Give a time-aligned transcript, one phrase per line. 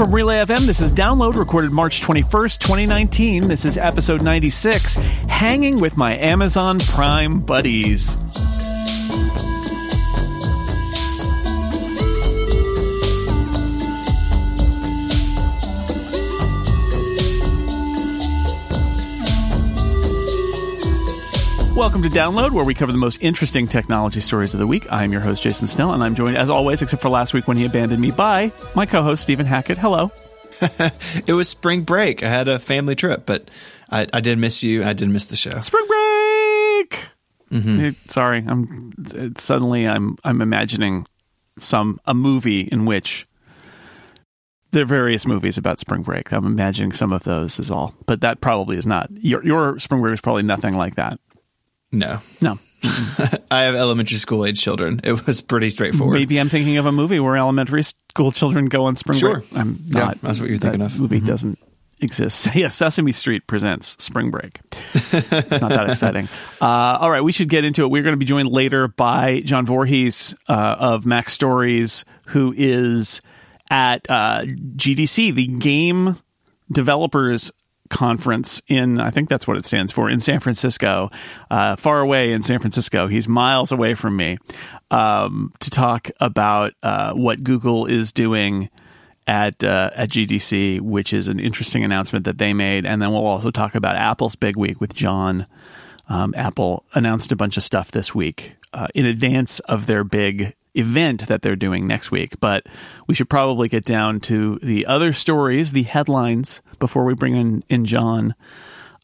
[0.00, 3.48] From Relay FM, this is Download, recorded March 21st, 2019.
[3.48, 8.16] This is episode 96, Hanging with My Amazon Prime Buddies.
[21.80, 24.92] Welcome to Download, where we cover the most interesting technology stories of the week.
[24.92, 27.48] I am your host, Jason Snell, and I'm joined, as always, except for last week
[27.48, 29.78] when he abandoned me, by my co host, Stephen Hackett.
[29.78, 30.12] Hello.
[31.26, 32.22] it was spring break.
[32.22, 33.50] I had a family trip, but
[33.88, 34.84] I, I did miss you.
[34.84, 35.58] I did miss the show.
[35.62, 36.98] Spring break.
[37.50, 38.10] Mm-hmm.
[38.10, 38.92] sorry, I'm
[39.38, 41.06] suddenly I'm I'm imagining
[41.58, 43.24] some a movie in which
[44.72, 46.30] there are various movies about spring break.
[46.30, 50.02] I'm imagining some of those is all, but that probably is not your your spring
[50.02, 51.18] break is probably nothing like that.
[51.92, 52.20] No.
[52.40, 52.58] No.
[53.50, 55.00] I have elementary school age children.
[55.04, 56.18] It was pretty straightforward.
[56.18, 59.34] Maybe I'm thinking of a movie where elementary school children go on spring break.
[59.34, 59.40] sure.
[59.40, 59.56] break.
[59.56, 60.16] I'm not.
[60.16, 60.98] Yeah, that's what you're thinking of.
[60.98, 61.26] Movie mm-hmm.
[61.26, 61.58] doesn't
[62.00, 62.48] exist.
[62.54, 64.60] Yeah, Sesame Street presents Spring Break.
[64.94, 66.28] it's not that exciting.
[66.60, 67.88] Uh, all right, we should get into it.
[67.88, 73.20] We're going to be joined later by John Voorhees uh, of MacStories, who is
[73.70, 76.16] at uh, GDC, the game
[76.72, 77.52] developers
[77.90, 81.10] conference in I think that's what it stands for in San Francisco,
[81.50, 83.08] uh, far away in San Francisco.
[83.08, 84.38] He's miles away from me
[84.90, 88.70] um, to talk about uh, what Google is doing
[89.26, 93.26] at uh, at GDC, which is an interesting announcement that they made, and then we'll
[93.26, 95.46] also talk about Apple's big week with John.
[96.08, 100.54] Um, Apple announced a bunch of stuff this week uh, in advance of their big
[100.74, 102.40] event that they're doing next week.
[102.40, 102.66] But
[103.06, 107.64] we should probably get down to the other stories, the headlines, before we bring in,
[107.68, 108.34] in John.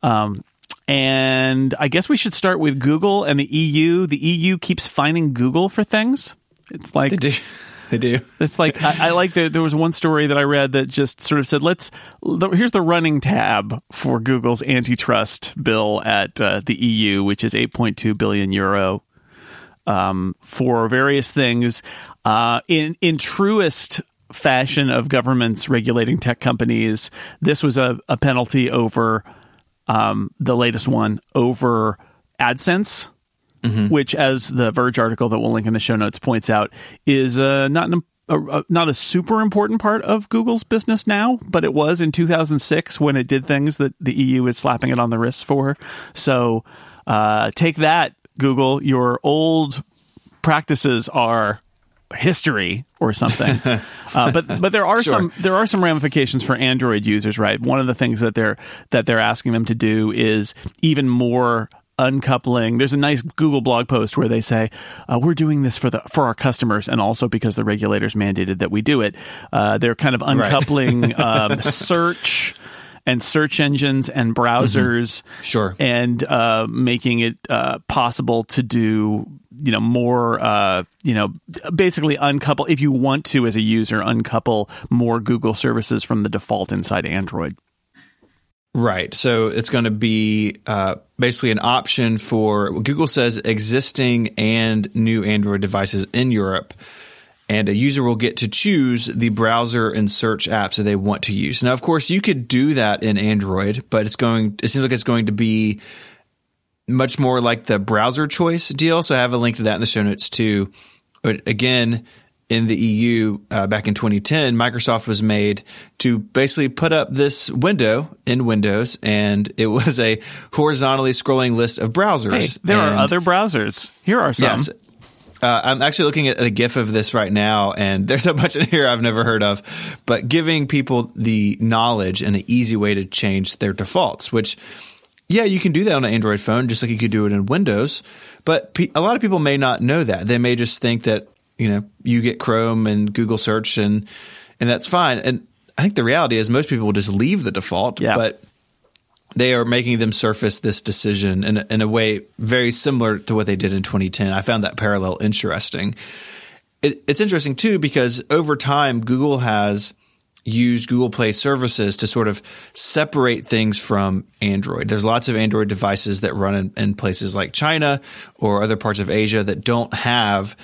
[0.03, 0.43] Um,
[0.89, 4.07] and I guess we should start with Google and the EU.
[4.07, 6.35] The EU keeps finding Google for things.
[6.71, 7.33] It's like they do.
[7.89, 8.19] They do.
[8.41, 11.21] It's like I, I like the, there was one story that I read that just
[11.21, 11.93] sort of said, "Let's
[12.53, 18.19] here's the running tab for Google's antitrust bill at uh, the EU, which is 8.2
[18.19, 19.05] billion euro
[19.87, 21.83] um, for various things
[22.25, 24.01] uh, in in truest
[24.33, 27.11] fashion of governments regulating tech companies.
[27.41, 29.25] This was a, a penalty over
[29.87, 31.99] um, the latest one over
[32.41, 33.09] AdSense,
[33.63, 33.89] mm-hmm.
[33.89, 36.73] which, as the Verge article that we'll link in the show notes points out,
[37.07, 41.39] is uh, not an, a, a, not a super important part of Google's business now,
[41.49, 44.99] but it was in 2006 when it did things that the EU is slapping it
[44.99, 45.77] on the wrist for.
[46.15, 46.65] So
[47.07, 48.83] uh, take that, Google.
[48.83, 49.83] Your old
[50.43, 51.61] practices are
[52.15, 53.61] history or something.
[54.15, 55.13] uh, but but there are sure.
[55.13, 57.61] some there are some ramifications for Android users, right?
[57.61, 58.57] One of the things that they're
[58.91, 62.79] that they're asking them to do is even more uncoupling.
[62.79, 64.71] There's a nice Google blog post where they say
[65.09, 68.59] uh, we're doing this for the for our customers and also because the regulators mandated
[68.59, 69.15] that we do it.
[69.53, 71.21] Uh, they're kind of uncoupling right.
[71.21, 72.55] um, search
[73.07, 75.43] and search engines and browsers, mm-hmm.
[75.43, 79.27] sure, and uh, making it uh, possible to do
[79.59, 81.33] you know more uh, you know
[81.75, 86.29] basically uncouple if you want to as a user uncouple more Google services from the
[86.29, 87.57] default inside Android.
[88.75, 89.15] Right.
[89.15, 95.25] So it's going to be uh, basically an option for Google says existing and new
[95.25, 96.75] Android devices in Europe
[97.49, 101.23] and a user will get to choose the browser and search apps that they want
[101.25, 101.63] to use.
[101.63, 104.59] Now, of course, you could do that in Android, but it's going.
[104.63, 105.81] It seems like it's going to be
[106.89, 109.03] much more like the browser choice deal.
[109.03, 110.73] So I have a link to that in the show notes too.
[111.23, 112.07] But again,
[112.49, 115.63] in the EU uh, back in 2010, Microsoft was made
[115.99, 120.21] to basically put up this window in Windows, and it was a
[120.53, 122.55] horizontally scrolling list of browsers.
[122.55, 123.91] Hey, there and are other browsers.
[124.05, 124.59] Here are some.
[124.59, 124.71] Yes,
[125.47, 128.57] uh, I'm actually looking at a GIF of this right now, and there's a bunch
[128.57, 129.63] in here I've never heard of.
[130.07, 134.57] But giving people the knowledge and an easy way to change their defaults, which,
[135.29, 137.33] yeah, you can do that on an Android phone, just like you could do it
[137.33, 138.03] in Windows.
[138.45, 140.27] But pe- a lot of people may not know that.
[140.27, 141.29] They may just think that
[141.59, 144.09] you know you get Chrome and Google search, and
[144.59, 145.19] and that's fine.
[145.19, 145.47] And
[145.79, 148.01] I think the reality is most people will just leave the default.
[148.01, 148.17] Yeah.
[148.17, 148.43] But
[149.37, 153.35] they are making them surface this decision in a, in a way very similar to
[153.35, 154.33] what they did in 2010.
[154.33, 155.95] I found that parallel interesting.
[156.83, 159.93] It, it's interesting too because over time, Google has
[160.45, 162.41] used Google Play services to sort of
[162.73, 164.89] separate things from Android.
[164.89, 168.01] There's lots of Android devices that run in, in places like China
[168.37, 170.57] or other parts of Asia that don't have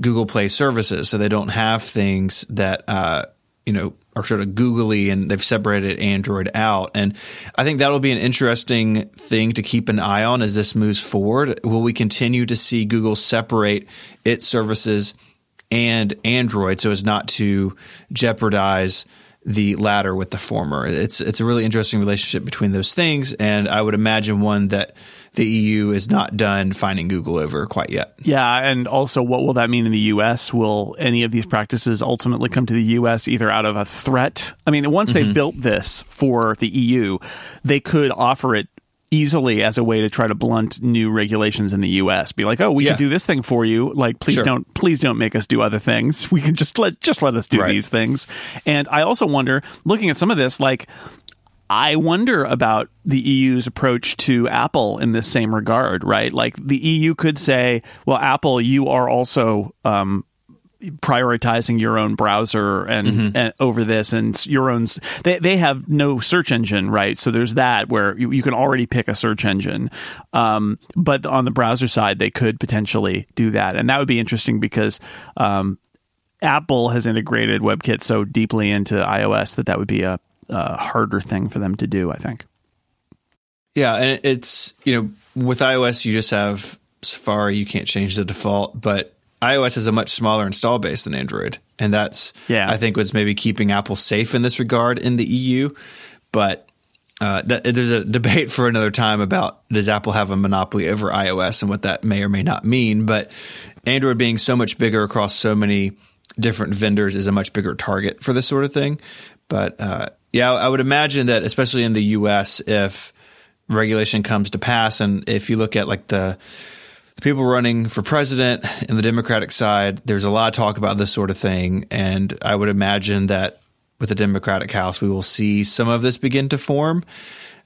[0.00, 3.24] Google Play services, so they don't have things that uh,
[3.66, 6.90] you know are sort of googly and they've separated Android out.
[6.94, 7.16] And
[7.54, 11.02] I think that'll be an interesting thing to keep an eye on as this moves
[11.02, 11.60] forward.
[11.64, 13.88] Will we continue to see Google separate
[14.24, 15.14] its services
[15.70, 17.74] and Android so as not to
[18.12, 19.06] jeopardize
[19.44, 20.86] the latter with the former.
[20.86, 24.94] It's it's a really interesting relationship between those things, and I would imagine one that
[25.34, 28.14] the EU is not done finding Google over quite yet.
[28.22, 30.52] Yeah, and also what will that mean in the US?
[30.52, 34.52] Will any of these practices ultimately come to the US either out of a threat?
[34.66, 35.28] I mean, once mm-hmm.
[35.28, 37.18] they built this for the EU,
[37.64, 38.68] they could offer it
[39.12, 42.32] easily as a way to try to blunt new regulations in the US.
[42.32, 42.92] Be like, "Oh, we yeah.
[42.92, 43.92] can do this thing for you.
[43.92, 44.44] Like please sure.
[44.44, 46.32] don't please don't make us do other things.
[46.32, 47.68] We can just let just let us do right.
[47.68, 48.26] these things."
[48.64, 50.88] And I also wonder, looking at some of this like
[51.72, 56.30] I wonder about the EU's approach to Apple in this same regard, right?
[56.30, 60.26] Like the EU could say, well, Apple, you are also um,
[60.82, 63.36] prioritizing your own browser and, mm-hmm.
[63.36, 64.84] and, over this and your own
[65.24, 68.84] they, they have no search engine right so there's that where you, you can already
[68.84, 69.90] pick a search engine
[70.32, 74.18] um, but on the browser side they could potentially do that and that would be
[74.18, 74.98] interesting because
[75.36, 75.78] um,
[76.40, 80.18] apple has integrated webkit so deeply into ios that that would be a,
[80.52, 82.44] a harder thing for them to do i think
[83.74, 88.24] yeah and it's you know with ios you just have safari you can't change the
[88.24, 92.70] default but iOS has a much smaller install base than Android, and that's yeah.
[92.70, 95.70] I think what's maybe keeping Apple safe in this regard in the EU.
[96.30, 96.68] But
[97.20, 101.10] uh, that, there's a debate for another time about does Apple have a monopoly over
[101.10, 103.04] iOS and what that may or may not mean.
[103.04, 103.32] But
[103.84, 105.92] Android being so much bigger across so many
[106.38, 109.00] different vendors is a much bigger target for this sort of thing.
[109.48, 113.12] But uh, yeah, I would imagine that especially in the US, if
[113.68, 116.38] regulation comes to pass, and if you look at like the
[117.16, 120.96] the people running for president in the Democratic side, there's a lot of talk about
[120.96, 121.86] this sort of thing.
[121.90, 123.60] And I would imagine that
[124.00, 127.04] with the Democratic House, we will see some of this begin to form.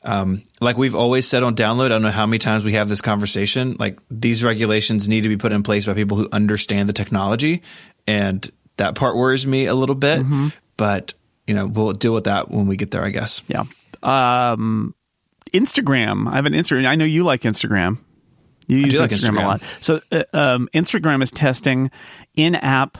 [0.02, 2.88] Um, like we've always said on download, I don't know how many times we have
[2.88, 3.76] this conversation.
[3.78, 7.62] Like these regulations need to be put in place by people who understand the technology.
[8.06, 10.20] And that part worries me a little bit.
[10.20, 10.48] Mm-hmm.
[10.76, 11.14] But,
[11.46, 13.42] you know, we'll deal with that when we get there, I guess.
[13.48, 13.64] Yeah.
[14.02, 14.94] Um,
[15.52, 16.28] Instagram.
[16.30, 16.86] I have an Instagram.
[16.86, 17.98] I know you like Instagram.
[18.66, 19.62] You use Instagram, Instagram, a lot.
[19.80, 21.90] So uh, um, Instagram is testing
[22.36, 22.98] in-app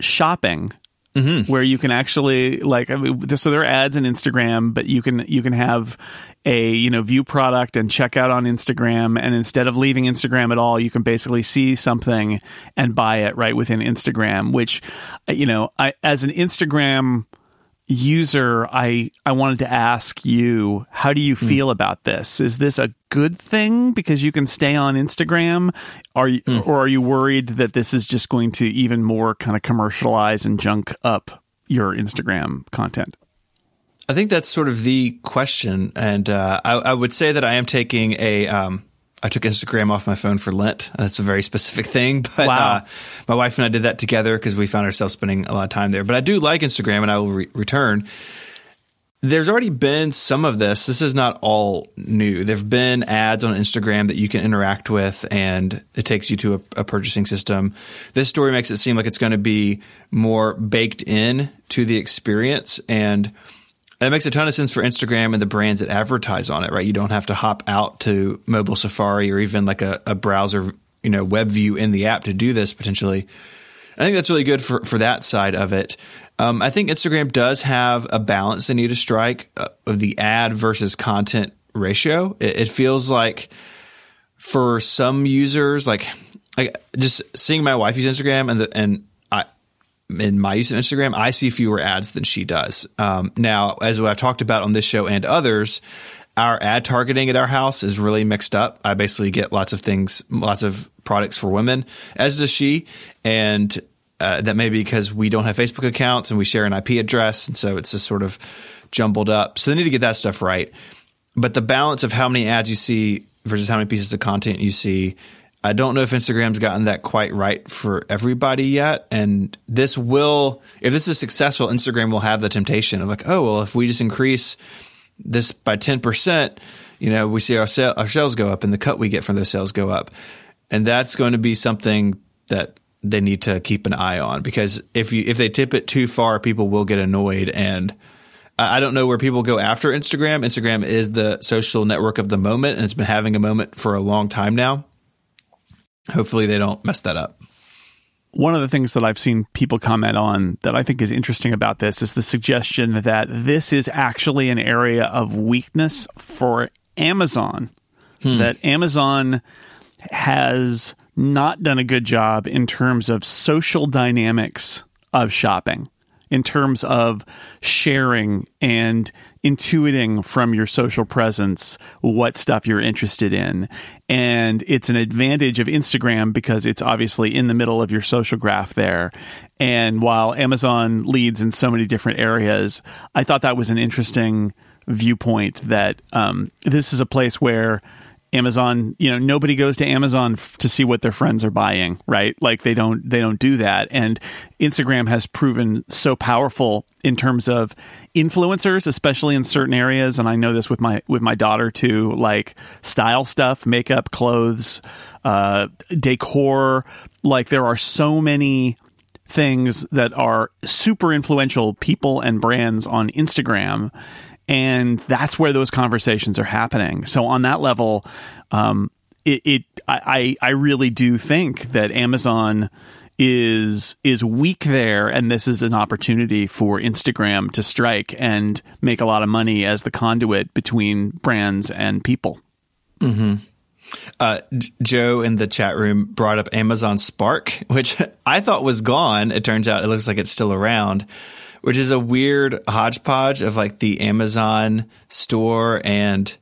[0.00, 0.70] shopping.
[1.14, 1.50] Mm-hmm.
[1.50, 2.88] Where you can actually like,
[3.36, 5.96] so there are ads in Instagram, but you can you can have
[6.44, 10.52] a you know view product and check out on Instagram, and instead of leaving Instagram
[10.52, 12.38] at all, you can basically see something
[12.76, 14.52] and buy it right within Instagram.
[14.52, 14.82] Which,
[15.26, 17.24] uh, you know, I as an Instagram
[17.86, 21.46] user, I I wanted to ask you, how do you hmm.
[21.46, 21.72] feel mm.
[21.72, 22.40] about this?
[22.40, 25.74] Is this a good thing because you can stay on Instagram?
[26.14, 26.66] Are you, mm.
[26.66, 30.44] or are you worried that this is just going to even more kind of commercialize
[30.44, 33.16] and junk up your Instagram content?
[34.08, 37.54] I think that's sort of the question, and uh, I, I, would say that I
[37.54, 38.84] am taking a um,
[39.22, 40.90] I took Instagram off my phone for Lent.
[40.96, 42.76] That's a very specific thing, but wow.
[42.76, 42.80] uh,
[43.28, 45.70] my wife and I did that together because we found ourselves spending a lot of
[45.70, 46.04] time there.
[46.04, 48.06] But I do like Instagram, and I will re- return.
[49.22, 50.84] There's already been some of this.
[50.84, 52.44] This is not all new.
[52.44, 56.54] There've been ads on Instagram that you can interact with, and it takes you to
[56.54, 57.74] a, a purchasing system.
[58.12, 59.80] This story makes it seem like it's going to be
[60.10, 63.32] more baked in to the experience, and
[63.98, 66.72] that makes a ton of sense for Instagram and the brands that advertise on it,
[66.72, 66.84] right?
[66.84, 70.72] You don't have to hop out to mobile Safari or even like a, a browser,
[71.02, 73.26] you know, web view in the app to do this potentially.
[73.96, 75.96] I think that's really good for, for that side of it.
[76.38, 80.18] Um, I think Instagram does have a balance they need to strike uh, of the
[80.18, 82.36] ad versus content ratio.
[82.38, 83.48] It, it feels like
[84.36, 86.06] for some users, like,
[86.58, 89.06] like just seeing my wife use Instagram and the, and
[90.08, 92.86] in my use of Instagram, I see fewer ads than she does.
[92.98, 95.80] Um, now, as I've talked about on this show and others,
[96.36, 98.78] our ad targeting at our house is really mixed up.
[98.84, 102.86] I basically get lots of things, lots of products for women, as does she.
[103.24, 103.76] And
[104.20, 106.90] uh, that may be because we don't have Facebook accounts and we share an IP
[106.90, 107.48] address.
[107.48, 108.38] And so it's just sort of
[108.92, 109.58] jumbled up.
[109.58, 110.72] So they need to get that stuff right.
[111.34, 114.58] But the balance of how many ads you see versus how many pieces of content
[114.58, 115.16] you see
[115.66, 119.08] I don't know if Instagram's gotten that quite right for everybody yet.
[119.10, 123.42] And this will, if this is successful, Instagram will have the temptation of like, oh,
[123.42, 124.56] well, if we just increase
[125.18, 126.58] this by 10%,
[127.00, 129.24] you know, we see our, sale, our sales go up and the cut we get
[129.24, 130.12] from those sales go up.
[130.70, 132.14] And that's going to be something
[132.46, 135.88] that they need to keep an eye on because if you, if they tip it
[135.88, 137.92] too far, people will get annoyed and,
[138.58, 140.42] I don't know where people go after Instagram.
[140.42, 143.94] Instagram is the social network of the moment and it's been having a moment for
[143.94, 144.86] a long time now
[146.12, 147.40] hopefully they don't mess that up.
[148.32, 151.54] One of the things that I've seen people comment on that I think is interesting
[151.54, 157.70] about this is the suggestion that this is actually an area of weakness for Amazon.
[158.22, 158.38] Hmm.
[158.38, 159.40] That Amazon
[160.10, 165.88] has not done a good job in terms of social dynamics of shopping,
[166.30, 167.24] in terms of
[167.62, 169.10] sharing and
[169.42, 173.68] intuiting from your social presence what stuff you're interested in.
[174.08, 178.38] And it's an advantage of Instagram because it's obviously in the middle of your social
[178.38, 179.10] graph there.
[179.58, 182.82] And while Amazon leads in so many different areas,
[183.14, 184.52] I thought that was an interesting
[184.86, 187.82] viewpoint that um, this is a place where
[188.32, 192.00] Amazon, you know, nobody goes to Amazon f- to see what their friends are buying,
[192.06, 192.36] right?
[192.40, 193.88] Like they don't they don't do that.
[193.90, 194.18] And
[194.60, 197.74] Instagram has proven so powerful in terms of
[198.14, 202.12] influencers, especially in certain areas, and I know this with my with my daughter too,
[202.12, 204.82] like style stuff, makeup, clothes,
[205.24, 206.84] uh, decor,
[207.22, 208.76] like there are so many
[209.28, 213.90] things that are super influential people and brands on Instagram
[214.48, 217.04] and that's where those conversations are happening.
[217.06, 218.04] So on that level,
[218.50, 218.90] um,
[219.24, 222.70] it, it I I really do think that Amazon
[223.18, 229.00] is is weak there, and this is an opportunity for Instagram to strike and make
[229.00, 232.40] a lot of money as the conduit between brands and people.
[233.00, 233.34] Mm-hmm.
[234.18, 234.40] Uh,
[234.82, 239.32] Joe in the chat room brought up Amazon Spark, which I thought was gone.
[239.32, 241.06] It turns out it looks like it's still around
[241.62, 246.36] which is a weird hodgepodge of like the Amazon store and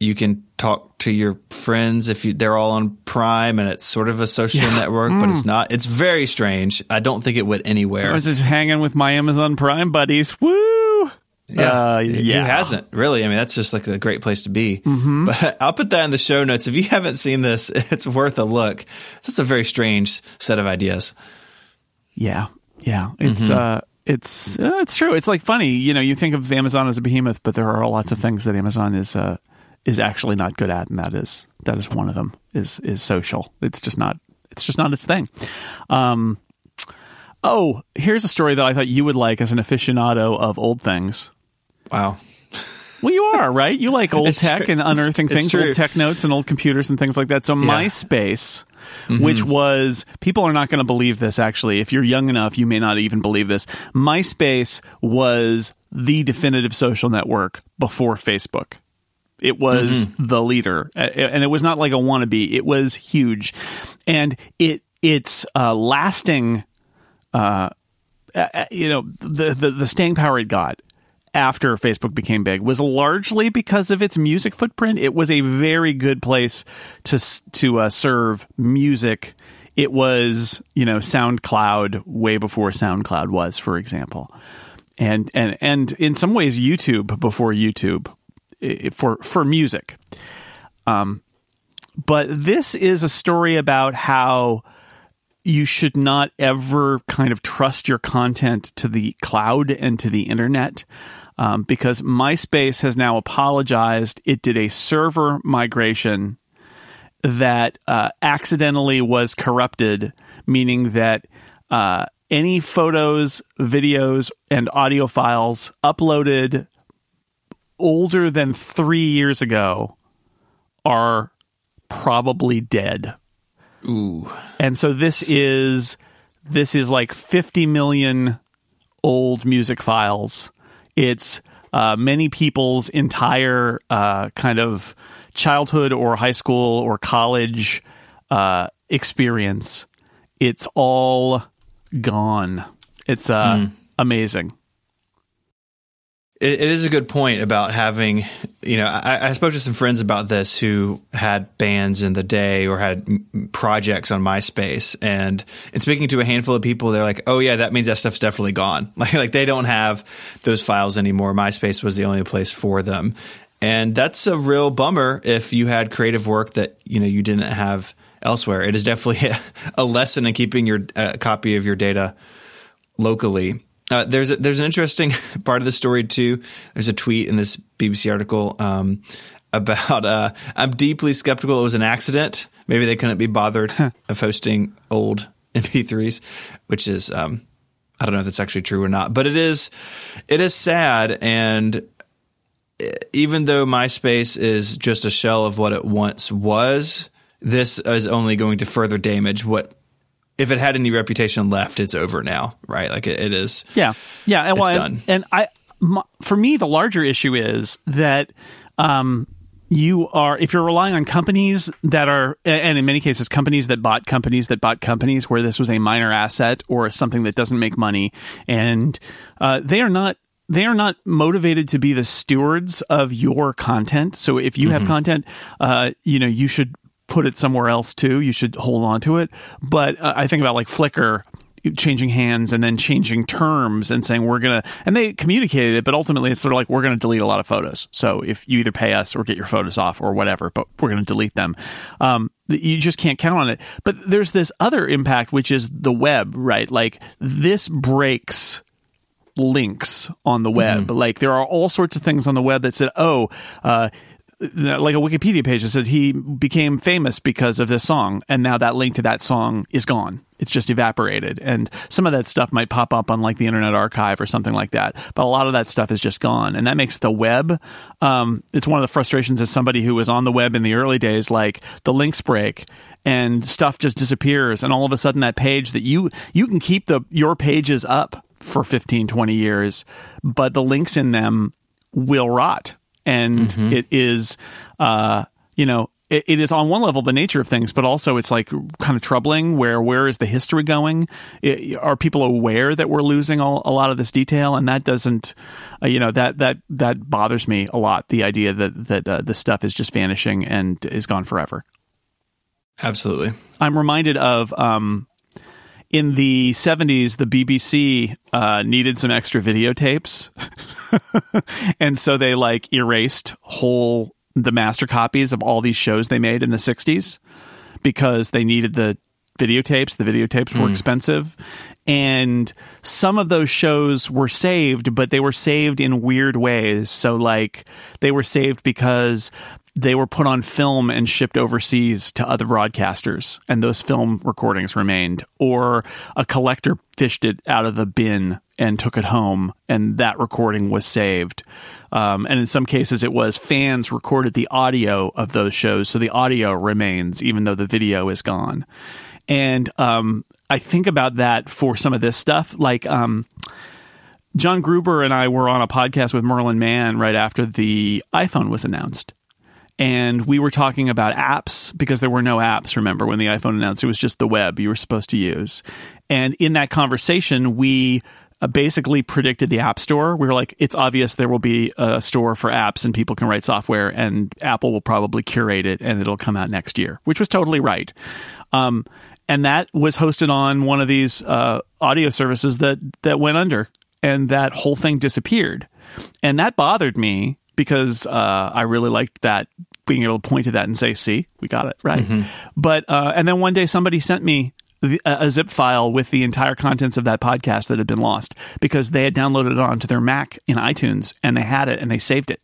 [0.00, 4.08] you can talk to your friends if you, they're all on Prime and it's sort
[4.08, 4.78] of a social yeah.
[4.78, 5.20] network, mm.
[5.20, 5.46] but it's mm.
[5.46, 5.72] not.
[5.72, 6.82] It's very strange.
[6.88, 8.10] I don't think it went anywhere.
[8.10, 10.40] I was just hanging with my Amazon Prime buddies.
[10.40, 11.10] Woo!
[11.48, 12.40] Yeah, uh, yeah.
[12.40, 13.24] Who hasn't really?
[13.24, 14.82] I mean, that's just like a great place to be.
[14.84, 15.24] Mm-hmm.
[15.24, 16.66] But I'll put that in the show notes.
[16.66, 18.84] If you haven't seen this, it's worth a look.
[19.18, 21.14] It's a very strange set of ideas.
[22.14, 22.48] Yeah,
[22.80, 23.12] yeah.
[23.18, 23.58] It's mm-hmm.
[23.58, 25.14] uh, it's uh, it's true.
[25.14, 26.00] It's like funny, you know.
[26.00, 28.94] You think of Amazon as a behemoth, but there are lots of things that Amazon
[28.94, 29.36] is uh,
[29.84, 32.32] is actually not good at, and that is that is one of them.
[32.54, 33.52] Is is social.
[33.60, 34.16] It's just not.
[34.50, 35.28] It's just not its thing.
[35.90, 36.38] Um,
[37.44, 40.80] oh, here's a story that I thought you would like as an aficionado of old
[40.80, 41.30] things.
[41.92, 42.16] Wow.
[43.02, 43.78] Well, you are right.
[43.78, 44.72] You like old it's tech true.
[44.72, 47.44] and unearthing it's, things, it's old tech notes and old computers and things like that.
[47.44, 47.62] So yeah.
[47.62, 48.64] MySpace
[49.06, 49.22] mm-hmm.
[49.22, 51.80] which was people are not going to believe this actually.
[51.80, 53.66] If you're young enough, you may not even believe this.
[53.94, 58.74] MySpace was the definitive social network before Facebook.
[59.40, 60.26] It was mm-hmm.
[60.26, 62.52] the leader, and it was not like a wannabe.
[62.52, 63.54] It was huge,
[64.06, 66.64] and it its uh, lasting,
[67.32, 67.70] uh,
[68.34, 70.80] uh, you know, the, the the staying power it got
[71.34, 74.98] after Facebook became big was largely because of its music footprint.
[74.98, 76.64] It was a very good place
[77.04, 77.18] to
[77.52, 79.34] to uh, serve music.
[79.76, 84.32] It was, you know, SoundCloud way before SoundCloud was, for example,
[84.98, 88.12] and and and in some ways YouTube before YouTube
[88.92, 89.96] for for music.
[90.86, 91.22] Um,
[92.06, 94.62] but this is a story about how
[95.48, 100.24] you should not ever kind of trust your content to the cloud and to the
[100.24, 100.84] internet
[101.38, 104.20] um, because MySpace has now apologized.
[104.26, 106.36] It did a server migration
[107.22, 110.12] that uh, accidentally was corrupted,
[110.46, 111.26] meaning that
[111.70, 116.66] uh, any photos, videos, and audio files uploaded
[117.78, 119.96] older than three years ago
[120.84, 121.32] are
[121.88, 123.14] probably dead.
[123.84, 124.30] Ooh.
[124.58, 125.96] And so this is
[126.44, 128.38] this is like 50 million
[129.02, 130.50] old music files.
[130.96, 131.40] It's
[131.72, 134.96] uh, many people's entire uh, kind of
[135.34, 137.82] childhood or high school or college
[138.30, 139.86] uh, experience.
[140.40, 141.42] It's all
[142.00, 142.64] gone.
[143.06, 143.70] It's mm.
[143.98, 144.52] amazing
[146.40, 148.24] it, it is a good point about having,
[148.62, 152.22] you know, I, I, spoke to some friends about this who had bands in the
[152.22, 153.08] day or had
[153.52, 157.56] projects on MySpace, and and speaking to a handful of people, they're like, "Oh yeah,
[157.56, 158.92] that means that stuff's definitely gone.
[158.96, 160.04] Like like they don't have
[160.42, 161.32] those files anymore.
[161.34, 163.14] MySpace was the only place for them,
[163.60, 167.50] and that's a real bummer if you had creative work that you know you didn't
[167.50, 168.62] have elsewhere.
[168.62, 169.40] It is definitely a,
[169.82, 172.14] a lesson in keeping your uh, copy of your data
[172.96, 173.60] locally.
[173.90, 175.12] Uh, there's a, there's an interesting
[175.44, 176.42] part of the story too.
[176.74, 179.02] There's a tweet in this BBC article um,
[179.52, 182.48] about uh, I'm deeply skeptical it was an accident.
[182.66, 183.72] Maybe they couldn't be bothered
[184.08, 186.20] of hosting old MP3s,
[186.66, 187.42] which is um,
[187.98, 189.70] I don't know if that's actually true or not, but it is
[190.28, 191.88] it is sad and
[193.12, 198.36] even though MySpace is just a shell of what it once was, this is only
[198.36, 199.74] going to further damage what
[200.38, 202.88] if it had any reputation left, it's over now, right?
[202.88, 203.64] Like it, it is.
[203.74, 203.92] Yeah,
[204.24, 205.48] yeah, and, well, and, and I,
[205.80, 208.32] my, for me, the larger issue is that
[208.78, 209.26] um,
[209.68, 213.82] you are if you're relying on companies that are and in many cases companies that
[213.82, 217.58] bought companies that bought companies where this was a minor asset or something that doesn't
[217.58, 218.12] make money
[218.46, 218.98] and
[219.40, 220.16] uh, they are not
[220.48, 224.78] they are not motivated to be the stewards of your content so if you mm-hmm.
[224.78, 225.24] have content
[225.60, 226.74] uh, you know you should
[227.08, 228.20] put it somewhere else too.
[228.20, 229.30] You should hold on to it.
[229.60, 231.22] But uh, i think about like flickr
[231.76, 235.94] changing hands and then changing terms and saying we're gonna and they communicated it but
[235.94, 237.88] ultimately it's sort of like we're gonna delete a lot of photos.
[237.90, 240.90] So if you either pay us or get your photos off or whatever but we're
[240.90, 241.56] gonna delete them.
[242.00, 243.60] Um, you just can't count on it.
[243.84, 246.70] But there's this other impact which is the web right?
[246.70, 248.62] Like this breaks
[249.36, 250.86] links on the web.
[250.86, 250.96] Mm-hmm.
[250.96, 253.28] like there are all sorts of things on the web that said oh
[253.64, 253.90] uh,
[254.40, 258.56] like a Wikipedia page that said he became famous because of this song, and now
[258.56, 260.24] that link to that song is gone.
[260.38, 263.74] It's just evaporated, and some of that stuff might pop up on like the Internet
[263.74, 264.94] Archive or something like that.
[265.16, 267.60] But a lot of that stuff is just gone, and that makes the web.
[268.00, 270.74] Um, it's one of the frustrations as somebody who was on the web in the
[270.74, 271.30] early days.
[271.32, 272.66] Like the links break,
[273.04, 276.60] and stuff just disappears, and all of a sudden that page that you you can
[276.60, 279.84] keep the your pages up for 15 20 years
[280.22, 281.52] but the links in them
[281.92, 282.76] will rot
[283.08, 283.72] and mm-hmm.
[283.72, 284.36] it is
[284.78, 285.24] uh,
[285.56, 288.30] you know it, it is on one level the nature of things, but also it's
[288.30, 289.56] like kind of troubling.
[289.56, 291.08] Where where is the history going?
[291.42, 294.56] It, are people aware that we're losing all, a lot of this detail?
[294.56, 295.34] And that doesn't,
[295.82, 298.08] uh, you know, that that that bothers me a lot.
[298.08, 301.64] The idea that that uh, the stuff is just vanishing and is gone forever.
[302.82, 304.52] Absolutely, I'm reminded of.
[304.52, 305.06] Um,
[305.90, 310.30] in the 70s, the BBC uh, needed some extra videotapes.
[311.80, 316.42] and so they like erased whole the master copies of all these shows they made
[316.42, 317.18] in the 60s
[317.82, 318.96] because they needed the
[319.38, 319.96] videotapes.
[319.96, 320.70] The videotapes were mm.
[320.70, 321.36] expensive.
[321.86, 322.52] And
[322.82, 326.90] some of those shows were saved, but they were saved in weird ways.
[326.90, 327.66] So, like,
[328.00, 329.30] they were saved because
[329.80, 334.74] they were put on film and shipped overseas to other broadcasters, and those film recordings
[334.74, 335.22] remained.
[335.38, 335.84] Or
[336.16, 340.68] a collector fished it out of the bin and took it home, and that recording
[340.70, 341.44] was saved.
[341.92, 346.00] Um, and in some cases, it was fans recorded the audio of those shows, so
[346.00, 348.66] the audio remains, even though the video is gone.
[349.28, 352.84] And um, I think about that for some of this stuff, like.
[352.84, 353.26] Um,
[354.36, 358.50] John Gruber and I were on a podcast with Merlin Mann right after the iPhone
[358.50, 359.12] was announced
[359.78, 363.50] and we were talking about apps because there were no apps remember when the iphone
[363.50, 365.62] announced it was just the web you were supposed to use.
[366.10, 368.02] And in that conversation we
[368.40, 370.14] uh, basically predicted the app store.
[370.16, 373.26] We were like it's obvious there will be a store for apps and people can
[373.28, 377.18] write software and apple will probably curate it and it'll come out next year which
[377.18, 377.92] was totally right.
[378.52, 378.84] Um,
[379.28, 383.68] and that was hosted on one of these uh, audio services that that went under
[384.02, 385.68] and that whole thing disappeared.
[386.22, 389.48] And that bothered me because uh, I really liked that
[389.88, 392.28] being able to point to that and say, "See, we got it right." Mm-hmm.
[392.56, 396.22] But uh, and then one day somebody sent me the, a zip file with the
[396.22, 399.86] entire contents of that podcast that had been lost because they had downloaded it onto
[399.86, 402.40] their Mac in iTunes and they had it and they saved it.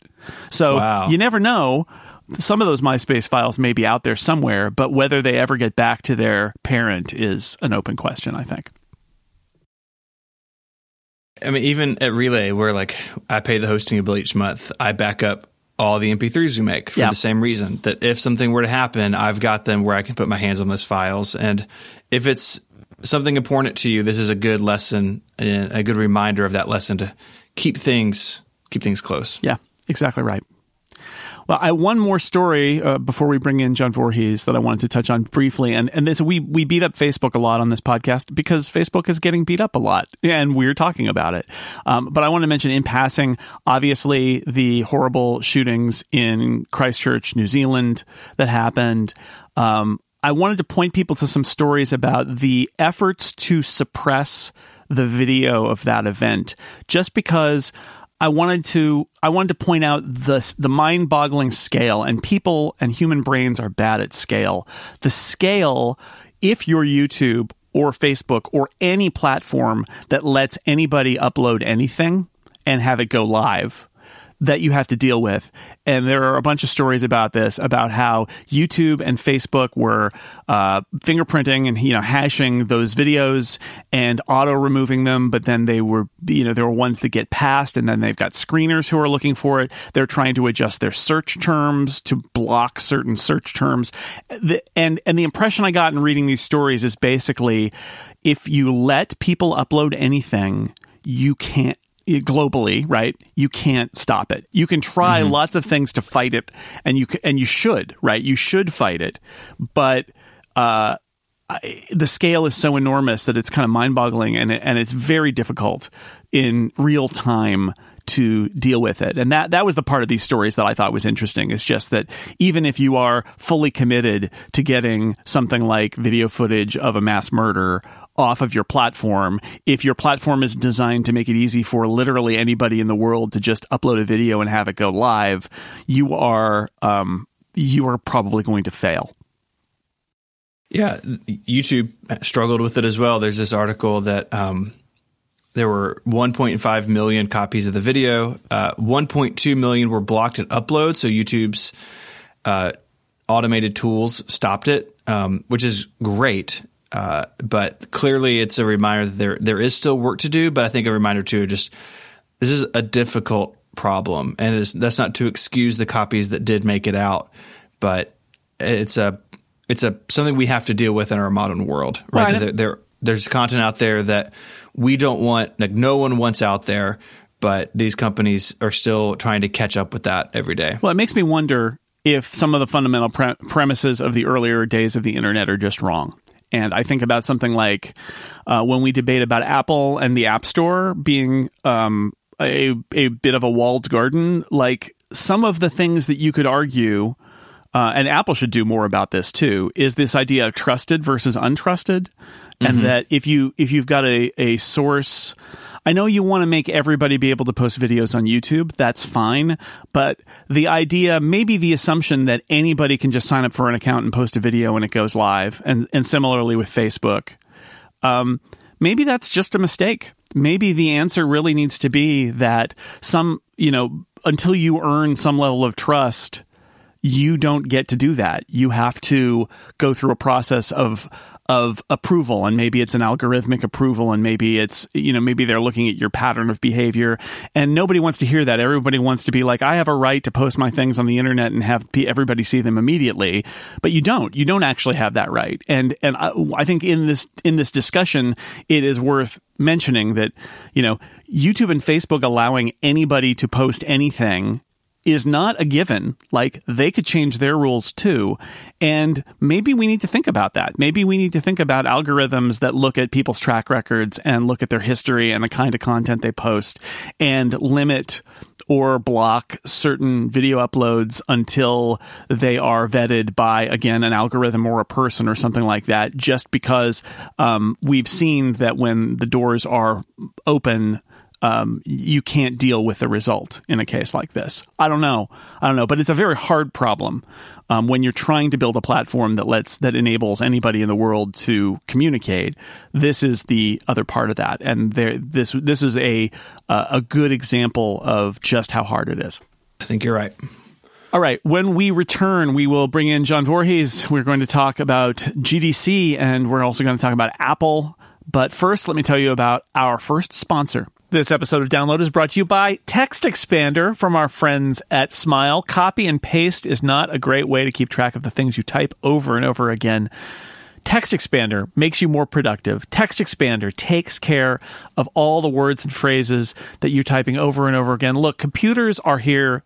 [0.51, 1.09] So wow.
[1.09, 1.87] you never know.
[2.39, 5.77] Some of those MySpace files may be out there somewhere, but whether they ever get
[5.77, 8.35] back to their parent is an open question.
[8.35, 8.71] I think.
[11.45, 12.97] I mean, even at Relay, where like
[13.29, 15.47] I pay the hosting bill each month, I back up
[15.79, 17.09] all the MP3s we make for yeah.
[17.09, 20.15] the same reason that if something were to happen, I've got them where I can
[20.15, 21.35] put my hands on those files.
[21.35, 21.67] And
[22.11, 22.61] if it's
[23.03, 26.69] something important to you, this is a good lesson and a good reminder of that
[26.69, 27.13] lesson to
[27.57, 29.39] keep things keep things close.
[29.43, 29.57] Yeah,
[29.89, 30.43] exactly right.
[31.47, 34.81] Well, I one more story uh, before we bring in John Voorhees that I wanted
[34.81, 37.69] to touch on briefly, and and this we we beat up Facebook a lot on
[37.69, 41.47] this podcast because Facebook is getting beat up a lot, and we're talking about it.
[41.85, 47.47] Um, but I want to mention in passing, obviously, the horrible shootings in Christchurch, New
[47.47, 48.05] Zealand,
[48.37, 49.13] that happened.
[49.57, 54.53] Um, I wanted to point people to some stories about the efforts to suppress
[54.89, 56.55] the video of that event,
[56.89, 57.73] just because
[58.25, 62.91] I wanted to I wanted to point out the the mind-boggling scale and people and
[62.91, 64.67] human brains are bad at scale.
[65.03, 65.99] The scale
[66.41, 72.29] if you're YouTube or Facebook or any platform that lets anybody upload anything
[72.65, 73.91] and have it go live
[74.41, 75.51] that you have to deal with.
[75.87, 80.11] And there are a bunch of stories about this, about how YouTube and Facebook were
[80.49, 83.59] uh, fingerprinting and you know hashing those videos
[83.93, 85.31] and auto removing them.
[85.31, 88.17] But then they were you know there were ones that get passed, and then they've
[88.17, 89.73] got screeners who are looking for it.
[89.93, 93.93] They're trying to adjust their search terms to block certain search terms.
[94.29, 97.73] The, and and the impression I got in reading these stories is basically
[98.23, 103.17] if you let people upload anything, you can't globally, right?
[103.35, 104.47] You can't stop it.
[104.51, 105.31] You can try mm-hmm.
[105.31, 106.51] lots of things to fight it,
[106.85, 108.23] and you and you should, right?
[108.23, 109.21] You should fight it,
[109.75, 110.07] but
[110.57, 110.97] uh,
[111.91, 115.91] the scale is so enormous that it's kind of mind-boggling, and and it's very difficult
[116.33, 117.73] in real time
[118.07, 119.17] to deal with it.
[119.17, 121.51] And that that was the part of these stories that I thought was interesting.
[121.51, 122.07] Is just that
[122.39, 127.33] even if you are fully committed to getting something like video footage of a mass
[127.33, 127.83] murder
[128.17, 132.37] off of your platform, if your platform is designed to make it easy for literally
[132.37, 135.49] anybody in the world to just upload a video and have it go live,
[135.87, 139.15] you are um, you are probably going to fail.
[140.71, 141.93] Yeah, YouTube
[142.25, 143.21] struggled with it as well.
[143.21, 144.73] There's this article that um,
[145.55, 148.41] there were 1.5 million copies of the video.
[148.51, 150.97] Uh, 1.2 million were blocked at upload.
[150.97, 151.73] So YouTube's
[152.45, 152.73] uh,
[153.29, 156.63] automated tools stopped it, um, which is great.
[156.95, 160.53] Uh, but clearly, it's a reminder that there there is still work to do.
[160.53, 161.75] But I think a reminder too, just
[162.39, 166.87] this is a difficult problem, and that's not to excuse the copies that did make
[166.87, 167.33] it out,
[167.81, 168.15] but
[168.61, 169.19] it's a
[169.69, 172.01] it's a something we have to deal with in our modern world.
[172.13, 172.33] Right?
[172.33, 172.41] right.
[172.41, 174.33] There, there, there's content out there that
[174.77, 177.01] we don't want, like no one wants out there,
[177.41, 180.79] but these companies are still trying to catch up with that every day.
[180.81, 184.65] Well, it makes me wonder if some of the fundamental pre- premises of the earlier
[184.65, 186.21] days of the internet are just wrong.
[186.53, 187.97] And I think about something like
[188.47, 193.35] uh, when we debate about Apple and the App Store being um, a, a bit
[193.35, 197.15] of a walled garden, like some of the things that you could argue
[197.75, 201.35] uh, and Apple should do more about this too, is this idea of trusted versus
[201.35, 202.09] untrusted
[202.61, 202.83] and mm-hmm.
[202.83, 205.35] that if you if you've got a a source
[205.87, 208.73] I know you want to make everybody be able to post videos on YouTube.
[208.77, 209.59] That's fine.
[209.93, 214.05] But the idea, maybe the assumption that anybody can just sign up for an account
[214.05, 217.35] and post a video and it goes live, and, and similarly with Facebook,
[218.03, 218.41] um,
[218.81, 220.13] maybe that's just a mistake.
[220.35, 225.39] Maybe the answer really needs to be that some, you know, until you earn some
[225.39, 226.45] level of trust,
[227.03, 228.45] you don't get to do that.
[228.49, 231.11] You have to go through a process of
[231.49, 235.61] of approval and maybe it's an algorithmic approval and maybe it's you know maybe they're
[235.61, 237.19] looking at your pattern of behavior
[237.55, 238.61] and nobody wants to hear that.
[238.61, 241.19] Everybody wants to be like I have a right to post my things on the
[241.19, 243.45] internet and have everybody see them immediately
[243.83, 244.35] but you don't.
[244.35, 245.61] You don't actually have that right.
[245.69, 248.37] And and I, I think in this in this discussion
[248.69, 250.33] it is worth mentioning that
[250.73, 250.99] you know
[251.33, 254.63] YouTube and Facebook allowing anybody to post anything
[255.05, 256.17] is not a given.
[256.33, 258.39] Like they could change their rules too.
[258.81, 260.79] And maybe we need to think about that.
[260.79, 264.63] Maybe we need to think about algorithms that look at people's track records and look
[264.63, 266.79] at their history and the kind of content they post
[267.21, 268.23] and limit
[268.69, 274.85] or block certain video uploads until they are vetted by again an algorithm or a
[274.85, 277.03] person or something like that just because
[277.39, 280.03] um, we've seen that when the doors are
[280.47, 281.01] open
[281.45, 284.63] um, you can't deal with the result in a case like this.
[284.79, 285.29] I don't know.
[285.61, 287.23] I don't know, but it's a very hard problem
[287.69, 290.95] um, when you're trying to build a platform that lets that enables anybody in the
[290.95, 292.55] world to communicate.
[292.93, 296.31] This is the other part of that, and there this this is a
[296.71, 299.43] uh, a good example of just how hard it is.
[299.81, 300.33] I think you're right.
[301.13, 301.41] All right.
[301.45, 304.11] When we return, we will bring in John Voorhees.
[304.11, 307.97] We're going to talk about GDC and we're also going to talk about Apple.
[308.29, 310.89] But first, let me tell you about our first sponsor.
[311.11, 315.13] This episode of Download is brought to you by Text Expander from our friends at
[315.13, 315.63] Smile.
[315.63, 318.65] Copy and paste is not a great way to keep track of the things you
[318.65, 320.11] type over and over again.
[320.83, 322.89] Text Expander makes you more productive.
[322.91, 324.59] Text Expander takes care
[324.97, 328.17] of all the words and phrases that you're typing over and over again.
[328.17, 329.63] Look, computers are here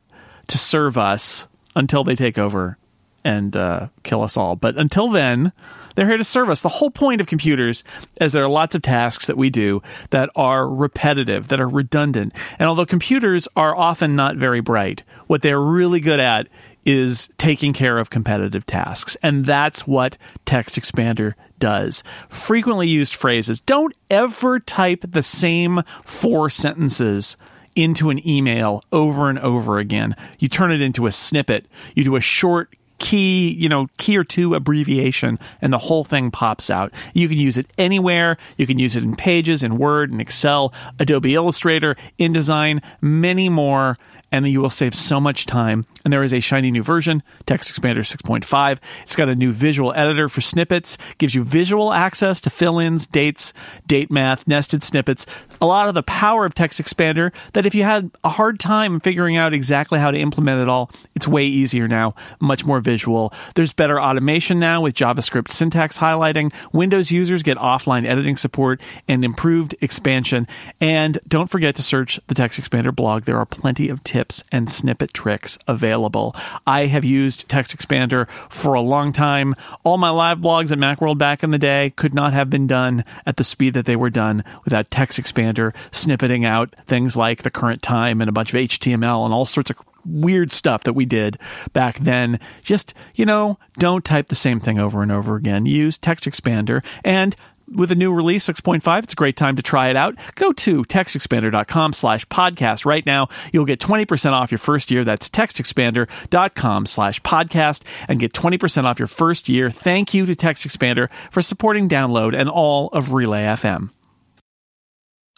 [0.48, 2.76] to serve us until they take over
[3.24, 4.54] and uh, kill us all.
[4.54, 5.52] But until then,
[5.98, 6.60] they're here to serve us.
[6.60, 7.82] The whole point of computers
[8.20, 12.32] is there are lots of tasks that we do that are repetitive, that are redundant.
[12.60, 16.46] And although computers are often not very bright, what they're really good at
[16.86, 19.16] is taking care of competitive tasks.
[19.24, 22.04] And that's what Text Expander does.
[22.28, 23.60] Frequently used phrases.
[23.60, 27.36] Don't ever type the same four sentences
[27.74, 30.14] into an email over and over again.
[30.38, 31.66] You turn it into a snippet.
[31.96, 36.30] You do a short, key, you know, key or two abbreviation and the whole thing
[36.30, 36.92] pops out.
[37.14, 38.36] You can use it anywhere.
[38.56, 43.96] You can use it in Pages, in Word, in Excel, Adobe Illustrator, InDesign, many more.
[44.30, 45.86] And you will save so much time.
[46.04, 48.78] And there is a shiny new version, Text Expander 6.5.
[49.02, 53.06] It's got a new visual editor for snippets, gives you visual access to fill ins,
[53.06, 53.52] dates,
[53.86, 55.26] date math, nested snippets,
[55.60, 59.00] a lot of the power of Text Expander that if you had a hard time
[59.00, 63.32] figuring out exactly how to implement it all, it's way easier now, much more visual.
[63.54, 66.52] There's better automation now with JavaScript syntax highlighting.
[66.72, 70.46] Windows users get offline editing support and improved expansion.
[70.80, 73.24] And don't forget to search the Text Expander blog.
[73.24, 74.17] There are plenty of tips
[74.50, 76.34] and snippet tricks available.
[76.66, 79.54] I have used Text Expander for a long time.
[79.84, 83.04] All my live blogs at Macworld back in the day could not have been done
[83.26, 87.50] at the speed that they were done without Text Expander snippeting out things like the
[87.50, 91.04] current time and a bunch of HTML and all sorts of weird stuff that we
[91.04, 91.38] did
[91.72, 92.40] back then.
[92.62, 95.66] Just, you know, don't type the same thing over and over again.
[95.66, 97.36] Use Text Expander and
[97.72, 100.84] with a new release 6.5 it's a great time to try it out go to
[100.84, 107.20] textexpander.com slash podcast right now you'll get 20% off your first year that's textexpander.com slash
[107.22, 111.88] podcast and get 20% off your first year thank you to text expander for supporting
[111.88, 113.90] download and all of relay fm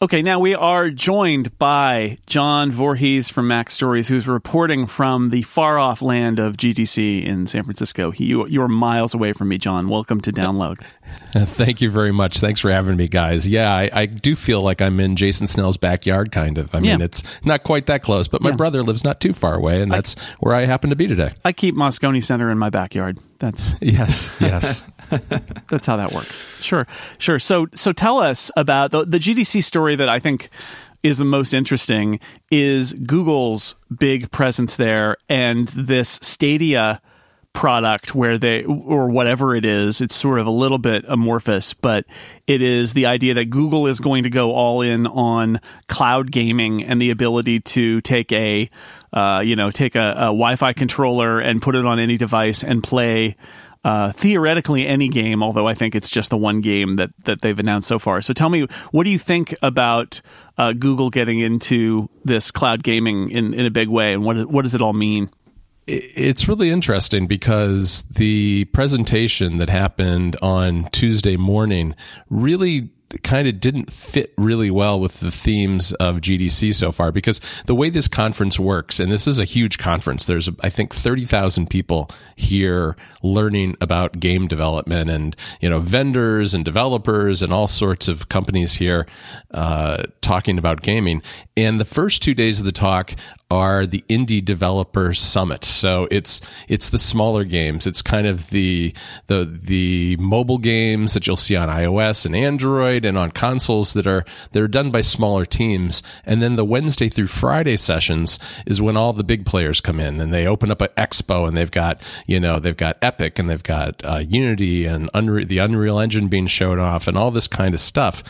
[0.03, 5.79] Okay, now we are joined by John Voorhees from MacStories, who's reporting from the far
[5.79, 8.11] off land of GDC in San Francisco.
[8.11, 9.90] He, you, you're miles away from me, John.
[9.90, 10.83] Welcome to Download.
[11.33, 12.38] Thank you very much.
[12.40, 13.46] Thanks for having me, guys.
[13.46, 16.75] Yeah, I, I, do feel like I'm in Jason Snell's backyard, kind of.
[16.75, 18.57] I mean, it's not quite that close, but my yeah.
[18.57, 21.33] brother lives not too far away, and that's I, where I happen to be today.
[21.44, 23.18] I keep Moscone Center in my backyard.
[23.38, 24.83] That's yes, yes.
[25.68, 26.62] that's how that works.
[26.62, 26.87] Sure,
[27.18, 27.38] sure.
[27.38, 30.51] So, so tell us about the, the GDC story that I think
[31.03, 32.20] is the most interesting
[32.51, 37.01] is Google's big presence there and this Stadia
[37.53, 42.05] product where they or whatever it is it's sort of a little bit amorphous but
[42.47, 46.85] it is the idea that Google is going to go all in on cloud gaming
[46.85, 48.71] and the ability to take a
[49.13, 52.85] uh, you know take a, a Wi-Fi controller and put it on any device and
[52.85, 53.37] play
[53.83, 57.59] uh, theoretically any game, although I think it's just the one game that, that they've
[57.59, 58.21] announced so far.
[58.21, 60.21] So tell me, what do you think about
[60.59, 64.63] uh, Google getting into this cloud gaming in, in a big way, and what what
[64.63, 65.31] does it all mean?
[65.90, 71.94] It's really interesting because the presentation that happened on Tuesday morning
[72.29, 72.90] really
[73.24, 77.74] kind of didn't fit really well with the themes of GDC so far because the
[77.74, 82.09] way this conference works, and this is a huge conference, there's, I think, 30,000 people
[82.37, 88.29] here learning about game development and, you know, vendors and developers and all sorts of
[88.29, 89.07] companies here
[89.53, 91.22] uh, talking about gaming.
[91.57, 93.14] And the first two days of the talk
[93.51, 95.65] are the indie developer summit.
[95.65, 97.87] So it's it's the smaller games.
[97.87, 98.95] It's kind of the
[99.27, 104.07] the the mobile games that you'll see on iOS and Android and on consoles that
[104.07, 106.03] are that are done by smaller teams.
[106.25, 110.21] And then the Wednesday through Friday sessions is when all the big players come in
[110.21, 113.51] and they open up an expo and they've got you know they've got Epic and
[113.51, 117.49] they've got uh, Unity and Unre- the Unreal Engine being shown off and all this
[117.49, 118.23] kind of stuff.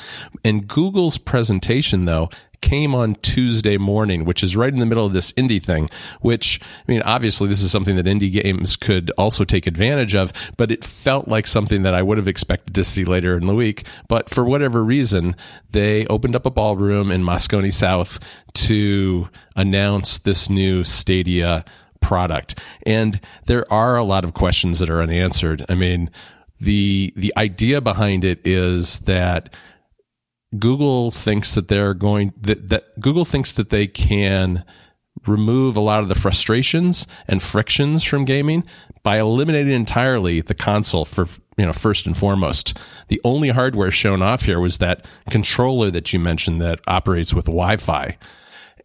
[0.44, 5.12] And Google's presentation though came on Tuesday morning, which is right in the middle of
[5.12, 9.44] this indie thing, which, I mean, obviously this is something that indie games could also
[9.44, 13.04] take advantage of, but it felt like something that I would have expected to see
[13.04, 13.86] later in the week.
[14.08, 15.36] But for whatever reason,
[15.70, 18.18] they opened up a ballroom in Moscone South
[18.54, 21.64] to announce this new Stadia
[22.00, 22.58] product.
[22.84, 25.64] And there are a lot of questions that are unanswered.
[25.68, 26.10] I mean,
[26.60, 29.54] the the idea behind it is that
[30.58, 34.64] Google thinks that they're going that, that Google thinks that they can
[35.26, 38.64] remove a lot of the frustrations and frictions from gaming
[39.02, 42.76] by eliminating entirely the console for you know first and foremost.
[43.08, 47.46] The only hardware shown off here was that controller that you mentioned that operates with
[47.46, 48.16] Wi-Fi.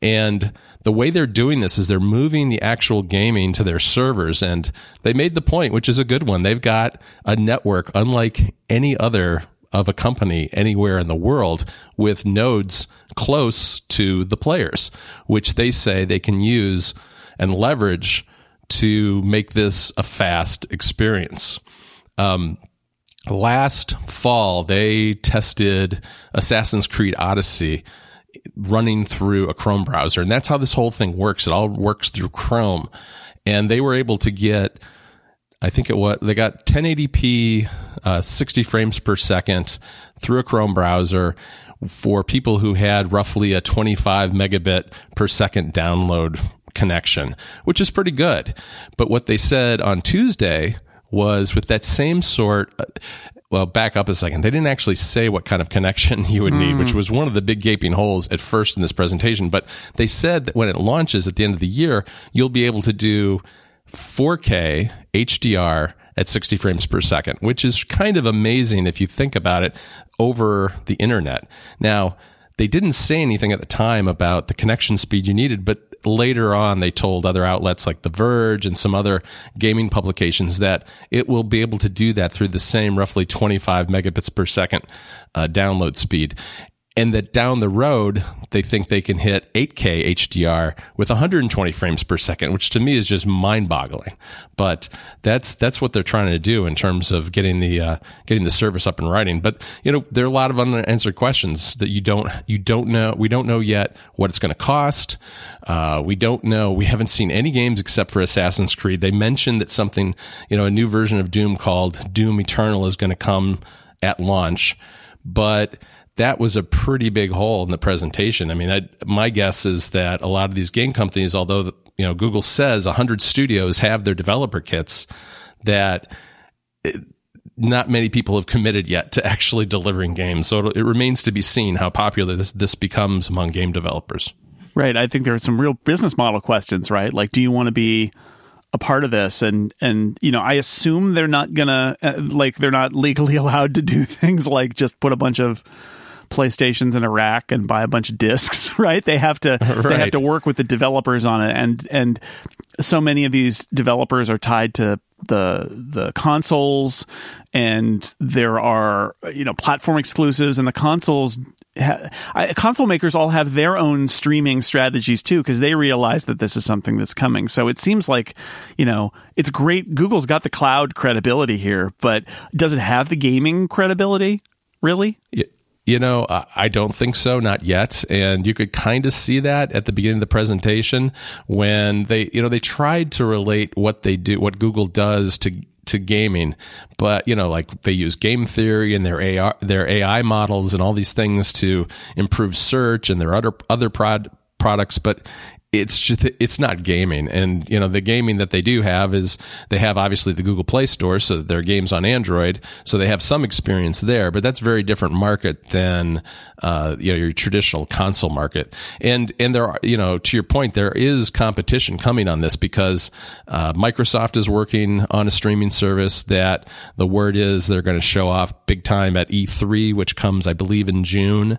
[0.01, 4.43] And the way they're doing this is they're moving the actual gaming to their servers.
[4.43, 6.43] And they made the point, which is a good one.
[6.43, 9.43] They've got a network unlike any other
[9.75, 11.65] of a company anywhere in the world
[11.97, 14.89] with nodes close to the players,
[15.27, 16.93] which they say they can use
[17.38, 18.25] and leverage
[18.69, 21.59] to make this a fast experience.
[22.17, 22.57] Um,
[23.29, 26.01] last fall, they tested
[26.33, 27.83] Assassin's Creed Odyssey
[28.55, 31.47] running through a Chrome browser, and that's how this whole thing works.
[31.47, 32.89] It all works through Chrome,
[33.45, 34.79] and they were able to get
[35.65, 37.67] I think it was they got 1080p,
[38.04, 39.80] uh, 60 frames per second
[40.19, 41.36] through a Chrome browser
[41.88, 46.39] for people who had roughly a 25 megabit per second download
[46.75, 48.54] connection, which is pretty good.
[48.95, 50.78] But what they said on Tuesday
[51.10, 52.86] was with that same sort, uh,
[53.49, 54.41] well, back up a second.
[54.41, 57.34] They didn't actually say what kind of connection you would need, which was one of
[57.34, 59.49] the big gaping holes at first in this presentation.
[59.49, 62.67] But they said that when it launches at the end of the year, you'll be
[62.67, 63.41] able to do
[63.91, 69.36] 4K HDR at 60 frames per second, which is kind of amazing if you think
[69.36, 69.76] about it
[70.19, 71.48] over the internet.
[71.80, 72.15] Now,
[72.58, 76.54] they didn't say anything at the time about the connection speed you needed, but later
[76.54, 79.21] on they told other outlets like The Verge and some other
[79.58, 83.88] gaming publications that it will be able to do that through the same roughly 25
[83.88, 84.84] megabits per second
[85.34, 86.36] uh, download speed
[86.97, 92.03] and that down the road they think they can hit 8K HDR with 120 frames
[92.03, 94.15] per second, which to me is just mind-boggling.
[94.55, 94.88] But
[95.21, 98.51] that's that's what they're trying to do in terms of getting the uh, getting the
[98.51, 99.41] service up and running.
[99.41, 102.88] But you know there are a lot of unanswered questions that you don't you don't
[102.88, 105.17] know we don't know yet what it's going to cost.
[105.67, 106.71] Uh, we don't know.
[106.71, 109.01] We haven't seen any games except for Assassin's Creed.
[109.01, 110.15] They mentioned that something
[110.47, 113.60] you know a new version of Doom called Doom Eternal is going to come
[114.01, 114.77] at launch,
[115.25, 115.77] but
[116.17, 118.49] that was a pretty big hole in the presentation.
[118.49, 122.06] I mean, I, my guess is that a lot of these game companies, although you
[122.06, 125.08] know Google says 100 studios have their developer kits,
[125.63, 126.13] that
[126.84, 126.95] it,
[127.58, 130.47] not many people have committed yet to actually delivering games.
[130.47, 134.34] So it remains to be seen how popular this this becomes among game developers.
[134.73, 134.97] Right.
[134.97, 136.91] I think there are some real business model questions.
[136.91, 137.13] Right.
[137.13, 138.12] Like, do you want to be
[138.73, 142.58] a part of this and and you know i assume they're not gonna uh, like
[142.58, 145.63] they're not legally allowed to do things like just put a bunch of
[146.29, 149.03] PlayStations in a rack and buy a bunch of discs, right?
[149.03, 149.83] They have to right.
[149.83, 152.19] they have to work with the developers on it, and and
[152.79, 157.05] so many of these developers are tied to the the consoles,
[157.53, 161.38] and there are you know platform exclusives, and the consoles.
[161.77, 166.39] Ha- I, console makers all have their own streaming strategies too because they realize that
[166.39, 167.49] this is something that's coming.
[167.49, 168.33] So it seems like,
[168.77, 169.93] you know, it's great.
[169.93, 172.23] Google's got the cloud credibility here, but
[172.55, 174.41] does it have the gaming credibility?
[174.81, 175.19] Really?
[175.31, 175.45] Yeah.
[175.86, 178.04] You know, I don't think so, not yet.
[178.10, 181.12] And you could kind of see that at the beginning of the presentation
[181.45, 185.52] when they, you know, they tried to relate what they do, what Google does to
[185.86, 186.56] to gaming,
[186.98, 190.82] but you know, like they use game theory and their AI, their AI models and
[190.82, 194.98] all these things to improve search and their other other prod products.
[194.98, 195.28] But
[195.71, 197.28] it's just it's not gaming.
[197.28, 199.38] And you know the gaming that they do have is
[199.69, 203.21] they have obviously the google play store so their games on android so they have
[203.21, 206.21] some experience there but that's a very different market than
[206.62, 208.73] uh, you know your traditional console market.
[209.01, 212.56] And and there are you know to your point there is competition coming on this
[212.56, 213.12] because
[213.47, 218.06] uh, microsoft is working on a streaming service that the word is they're going to
[218.06, 221.58] show off big time at e3 which comes i believe in june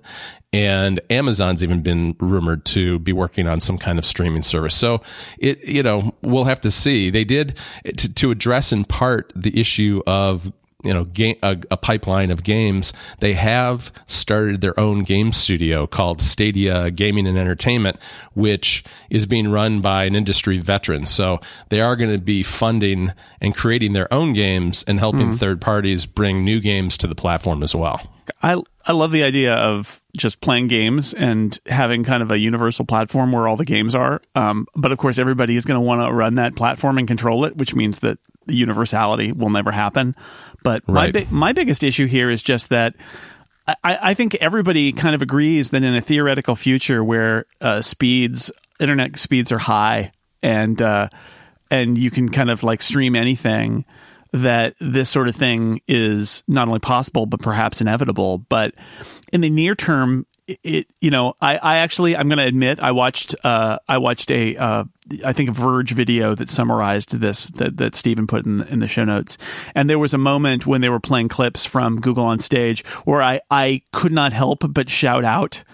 [0.57, 4.75] and Amazon's even been rumored to be working on some kind of streaming service.
[4.75, 5.03] So
[5.38, 7.11] it, you know, we'll have to see.
[7.11, 10.51] They did to, to address in part the issue of
[10.83, 15.87] you know game, a, a, pipeline of games they have started their own game studio
[15.87, 17.99] called stadia gaming and entertainment
[18.35, 21.40] which is being run by an industry veteran so
[21.71, 25.33] they are going to be funding and creating their own games and helping mm-hmm.
[25.33, 28.12] third parties bring new games to the platform as well
[28.43, 32.85] I I love the idea of just playing games and having kind of a universal
[32.85, 34.21] platform where all the games are.
[34.35, 37.45] Um, but of course, everybody is going to want to run that platform and control
[37.45, 40.15] it, which means that the universality will never happen.
[40.62, 41.15] But right.
[41.15, 42.95] my my biggest issue here is just that.
[43.69, 48.53] I, I think everybody kind of agrees that in a theoretical future where uh, speeds,
[48.79, 51.09] internet speeds are high, and uh,
[51.71, 53.85] and you can kind of like stream anything,
[54.33, 58.39] that this sort of thing is not only possible but perhaps inevitable.
[58.39, 58.75] But
[59.33, 62.93] in the near term, it, you know I, I actually I'm going to admit I
[62.93, 64.85] watched uh, I watched a uh,
[65.25, 68.89] I think a Verge video that summarized this that that Stephen put in in the
[68.89, 69.39] show notes
[69.75, 73.23] and there was a moment when they were playing clips from Google on stage where
[73.23, 75.65] I I could not help but shout out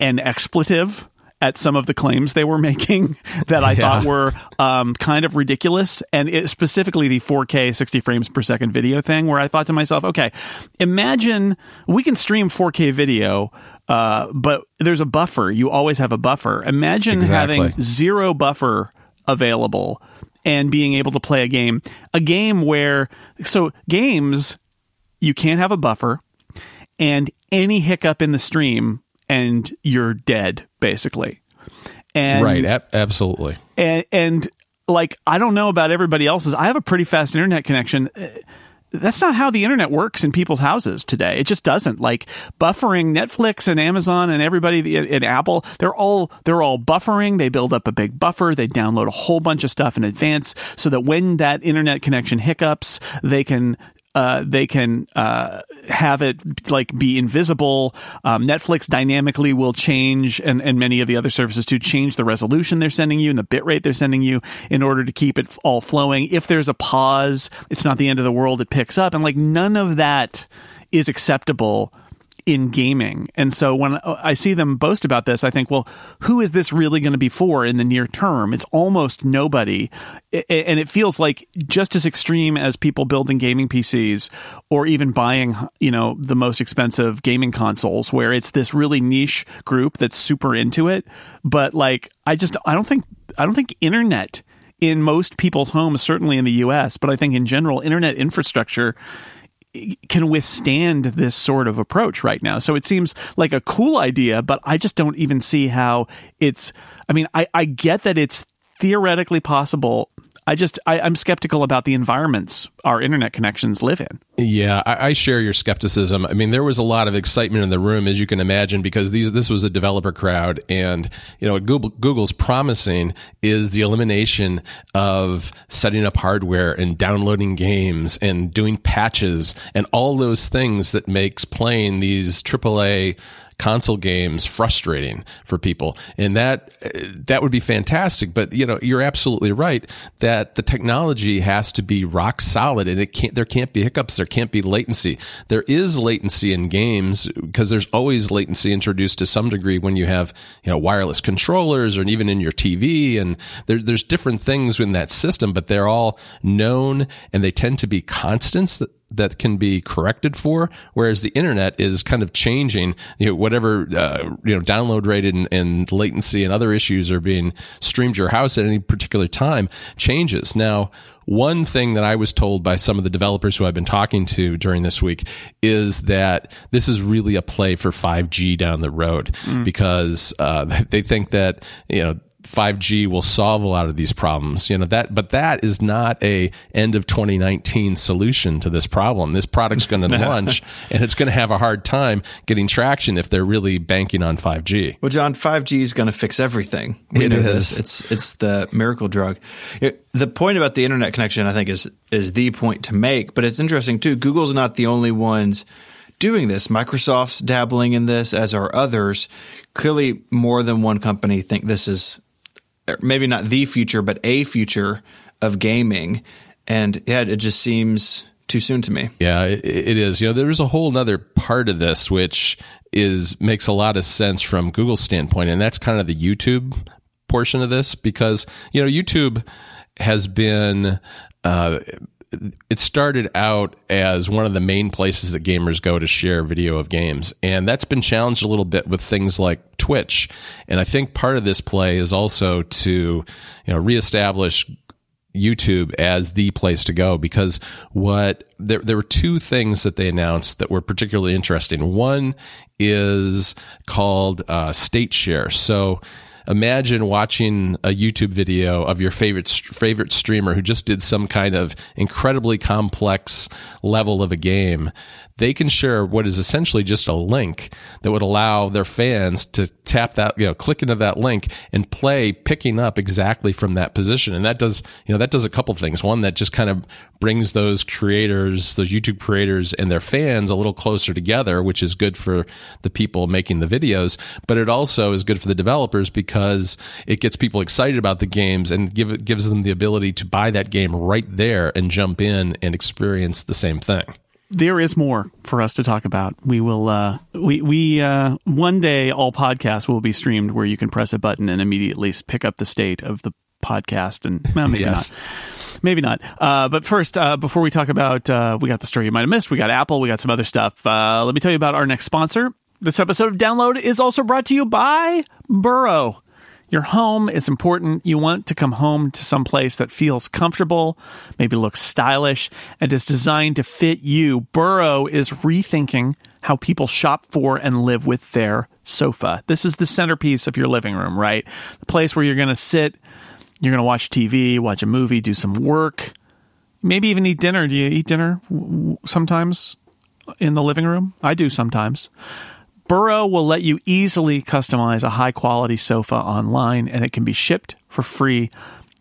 [0.00, 1.08] an expletive
[1.42, 3.16] at some of the claims they were making
[3.48, 3.80] that I yeah.
[3.80, 8.72] thought were um, kind of ridiculous, and it, specifically the 4K 60 frames per second
[8.72, 10.30] video thing, where I thought to myself, okay,
[10.78, 13.52] imagine we can stream 4K video.
[13.88, 15.50] Uh, but there's a buffer.
[15.50, 16.62] You always have a buffer.
[16.64, 17.58] Imagine exactly.
[17.58, 18.90] having zero buffer
[19.26, 20.00] available
[20.44, 21.82] and being able to play a game.
[22.14, 23.08] A game where,
[23.44, 24.56] so games,
[25.20, 26.20] you can't have a buffer,
[26.98, 31.40] and any hiccup in the stream and you're dead basically.
[32.14, 33.56] And right, ab- absolutely.
[33.76, 34.48] And and
[34.86, 36.54] like I don't know about everybody else's.
[36.54, 38.10] I have a pretty fast internet connection.
[38.14, 38.28] Uh,
[38.90, 41.38] that's not how the internet works in people's houses today.
[41.38, 41.98] It just doesn't.
[41.98, 42.26] Like
[42.60, 47.38] buffering Netflix and Amazon and everybody in Apple, they're all they're all buffering.
[47.38, 48.52] They build up a big buffer.
[48.54, 52.38] They download a whole bunch of stuff in advance so that when that internet connection
[52.38, 53.78] hiccups, they can
[54.14, 57.94] uh, they can uh, have it like be invisible.
[58.24, 62.24] Um, Netflix dynamically will change, and, and many of the other services to change the
[62.24, 64.40] resolution they're sending you and the bit rate they're sending you
[64.70, 66.28] in order to keep it all flowing.
[66.30, 68.60] If there's a pause, it's not the end of the world.
[68.60, 70.46] It picks up, and like none of that
[70.90, 71.92] is acceptable
[72.44, 73.28] in gaming.
[73.34, 75.86] And so when I see them boast about this, I think, well,
[76.20, 78.52] who is this really going to be for in the near term?
[78.52, 79.90] It's almost nobody.
[80.32, 84.30] And it feels like just as extreme as people building gaming PCs
[84.70, 89.44] or even buying, you know, the most expensive gaming consoles where it's this really niche
[89.64, 91.06] group that's super into it.
[91.44, 93.04] But like, I just, I don't think,
[93.38, 94.42] I don't think internet
[94.80, 98.96] in most people's homes, certainly in the US, but I think in general, internet infrastructure
[100.08, 102.58] can withstand this sort of approach right now.
[102.58, 106.08] So it seems like a cool idea, but I just don't even see how
[106.40, 106.72] it's.
[107.08, 108.46] I mean, I, I get that it's
[108.80, 110.10] theoretically possible
[110.46, 114.18] I just I, am skeptical about the environments our internet connections live in.
[114.36, 116.26] Yeah, I, I, share your skepticism.
[116.26, 118.82] I mean, there was a lot of excitement in the room, as you can imagine,
[118.82, 123.82] because these this was a developer crowd, and you know, Google, Google's promising is the
[123.82, 124.62] elimination
[124.94, 131.06] of setting up hardware and downloading games and doing patches and all those things that
[131.06, 133.16] makes playing these AAA
[133.62, 135.96] console games frustrating for people.
[136.18, 138.34] And that uh, that would be fantastic.
[138.34, 139.88] But you know you're absolutely right
[140.18, 144.16] that the technology has to be rock solid and it can't there can't be hiccups.
[144.16, 145.16] There can't be latency.
[145.46, 150.06] There is latency in games because there's always latency introduced to some degree when you
[150.06, 150.34] have
[150.64, 153.36] you know wireless controllers or even in your TV and
[153.66, 157.86] there, there's different things in that system but they're all known and they tend to
[157.86, 162.94] be constants that that can be corrected for, whereas the internet is kind of changing.
[163.18, 167.20] You know, whatever uh, you know, download rate and, and, latency and other issues are
[167.20, 170.56] being streamed to your house at any particular time changes.
[170.56, 170.90] Now,
[171.24, 174.26] one thing that I was told by some of the developers who I've been talking
[174.26, 175.26] to during this week
[175.62, 179.64] is that this is really a play for 5G down the road mm.
[179.64, 184.68] because uh, they think that you know 5G will solve a lot of these problems.
[184.68, 189.32] You know that, but that is not a end of 2019 solution to this problem.
[189.32, 193.16] This product's going to launch, and it's going to have a hard time getting traction
[193.16, 194.98] if they're really banking on 5G.
[195.00, 197.04] Well, John, 5G is going to fix everything.
[197.12, 197.78] We it is.
[197.78, 199.38] It's it's the miracle drug.
[199.80, 203.34] It, the point about the internet connection, I think, is is the point to make.
[203.34, 204.16] But it's interesting too.
[204.16, 205.64] Google's not the only ones
[206.22, 206.68] doing this.
[206.68, 209.26] Microsoft's dabbling in this, as are others.
[209.74, 212.20] Clearly, more than one company think this is
[213.00, 215.02] maybe not the future, but a future
[215.40, 216.22] of gaming.
[216.66, 219.10] And yeah, it just seems too soon to me.
[219.18, 220.20] Yeah, it, it is.
[220.20, 222.58] You know, there's a whole other part of this which
[222.92, 226.76] is makes a lot of sense from Google's standpoint, and that's kind of the YouTube
[227.28, 229.42] portion of this because you know YouTube
[229.98, 231.00] has been
[231.44, 231.78] uh,
[232.70, 236.78] it started out as one of the main places that gamers go to share video
[236.78, 237.34] of games.
[237.42, 240.28] And that's been challenged a little bit with things like Twitch.
[240.68, 243.24] And I think part of this play is also to, you
[243.66, 244.70] know, reestablish
[245.34, 247.58] YouTube as the place to go because
[247.92, 251.94] what there there were two things that they announced that were particularly interesting.
[251.94, 252.34] One
[252.78, 253.54] is
[253.86, 255.48] called uh, State Share.
[255.48, 256.00] So
[256.46, 261.54] imagine watching a YouTube video of your favorite favorite streamer who just did some kind
[261.54, 263.48] of incredibly complex
[263.82, 264.90] level of a game
[265.42, 269.66] they can share what is essentially just a link that would allow their fans to
[269.66, 273.92] tap that, you know, click into that link and play picking up exactly from that
[273.92, 274.34] position.
[274.34, 276.00] And that does, you know, that does a couple things.
[276.00, 276.86] One, that just kind of
[277.18, 281.96] brings those creators, those YouTube creators and their fans a little closer together, which is
[281.96, 282.46] good for
[282.82, 284.16] the people making the videos.
[284.46, 286.76] But it also is good for the developers because
[287.08, 290.24] it gets people excited about the games and give it, gives them the ability to
[290.24, 294.04] buy that game right there and jump in and experience the same thing
[294.52, 296.34] there is more for us to talk about.
[296.44, 300.76] We will, uh, we, we, uh, one day all podcasts will be streamed where you
[300.76, 303.32] can press a button and immediately pick up the state of the
[303.64, 304.26] podcast.
[304.26, 305.10] And well, maybe yes.
[305.10, 305.82] not.
[305.82, 306.20] Maybe not.
[306.38, 309.20] Uh, but first, uh, before we talk about, uh, we got the story you might
[309.20, 309.50] have missed.
[309.50, 310.00] We got Apple.
[310.00, 310.86] We got some other stuff.
[310.86, 312.52] Uh, let me tell you about our next sponsor.
[312.80, 316.22] This episode of Download is also brought to you by Burrow.
[316.72, 318.06] Your home is important.
[318.06, 320.96] You want to come home to some place that feels comfortable,
[321.38, 322.48] maybe looks stylish,
[322.80, 324.40] and is designed to fit you.
[324.52, 329.44] Burrow is rethinking how people shop for and live with their sofa.
[329.48, 331.46] This is the centerpiece of your living room, right?
[331.80, 332.94] The place where you're going to sit,
[333.60, 336.14] you're going to watch TV, watch a movie, do some work,
[336.82, 337.68] maybe even eat dinner.
[337.68, 338.40] Do you eat dinner
[339.04, 339.76] sometimes
[340.40, 341.12] in the living room?
[341.22, 342.08] I do sometimes.
[342.92, 347.32] Burrow will let you easily customize a high quality sofa online and it can be
[347.32, 348.50] shipped for free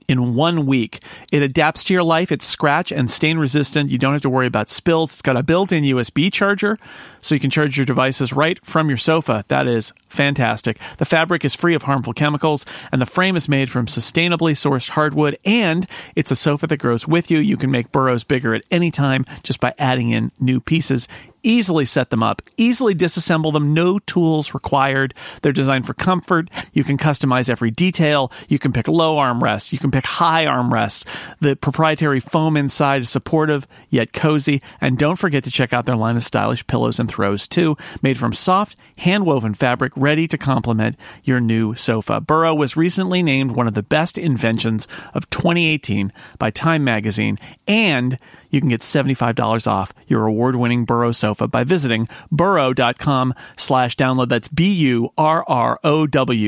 [0.07, 1.03] in one week.
[1.29, 2.31] It adapts to your life.
[2.31, 3.89] It's scratch and stain resistant.
[3.89, 5.11] You don't have to worry about spills.
[5.11, 6.77] It's got a built in USB charger,
[7.21, 9.43] so you can charge your devices right from your sofa.
[9.49, 10.79] That is fantastic.
[10.97, 14.89] The fabric is free of harmful chemicals, and the frame is made from sustainably sourced
[14.89, 15.85] hardwood, and
[16.15, 17.39] it's a sofa that grows with you.
[17.39, 21.07] You can make burrows bigger at any time just by adding in new pieces
[21.43, 25.13] easily set them up, easily disassemble them, no tools required.
[25.41, 26.49] They're designed for comfort.
[26.73, 28.31] You can customize every detail.
[28.47, 29.71] You can pick low armrests.
[29.71, 31.05] You can pick high armrests.
[31.39, 34.61] The proprietary foam inside is supportive yet cozy.
[34.79, 38.17] And don't forget to check out their line of stylish pillows and throws too, made
[38.17, 42.21] from soft, hand-woven fabric ready to complement your new sofa.
[42.21, 47.37] Burrow was recently named one of the best inventions of 2018 by Time Magazine
[47.67, 48.17] and
[48.51, 54.29] you can get $75 off your award-winning Burrow sofa by visiting burrow.com slash download.
[54.29, 54.97] That's B-U-R-R-O-W,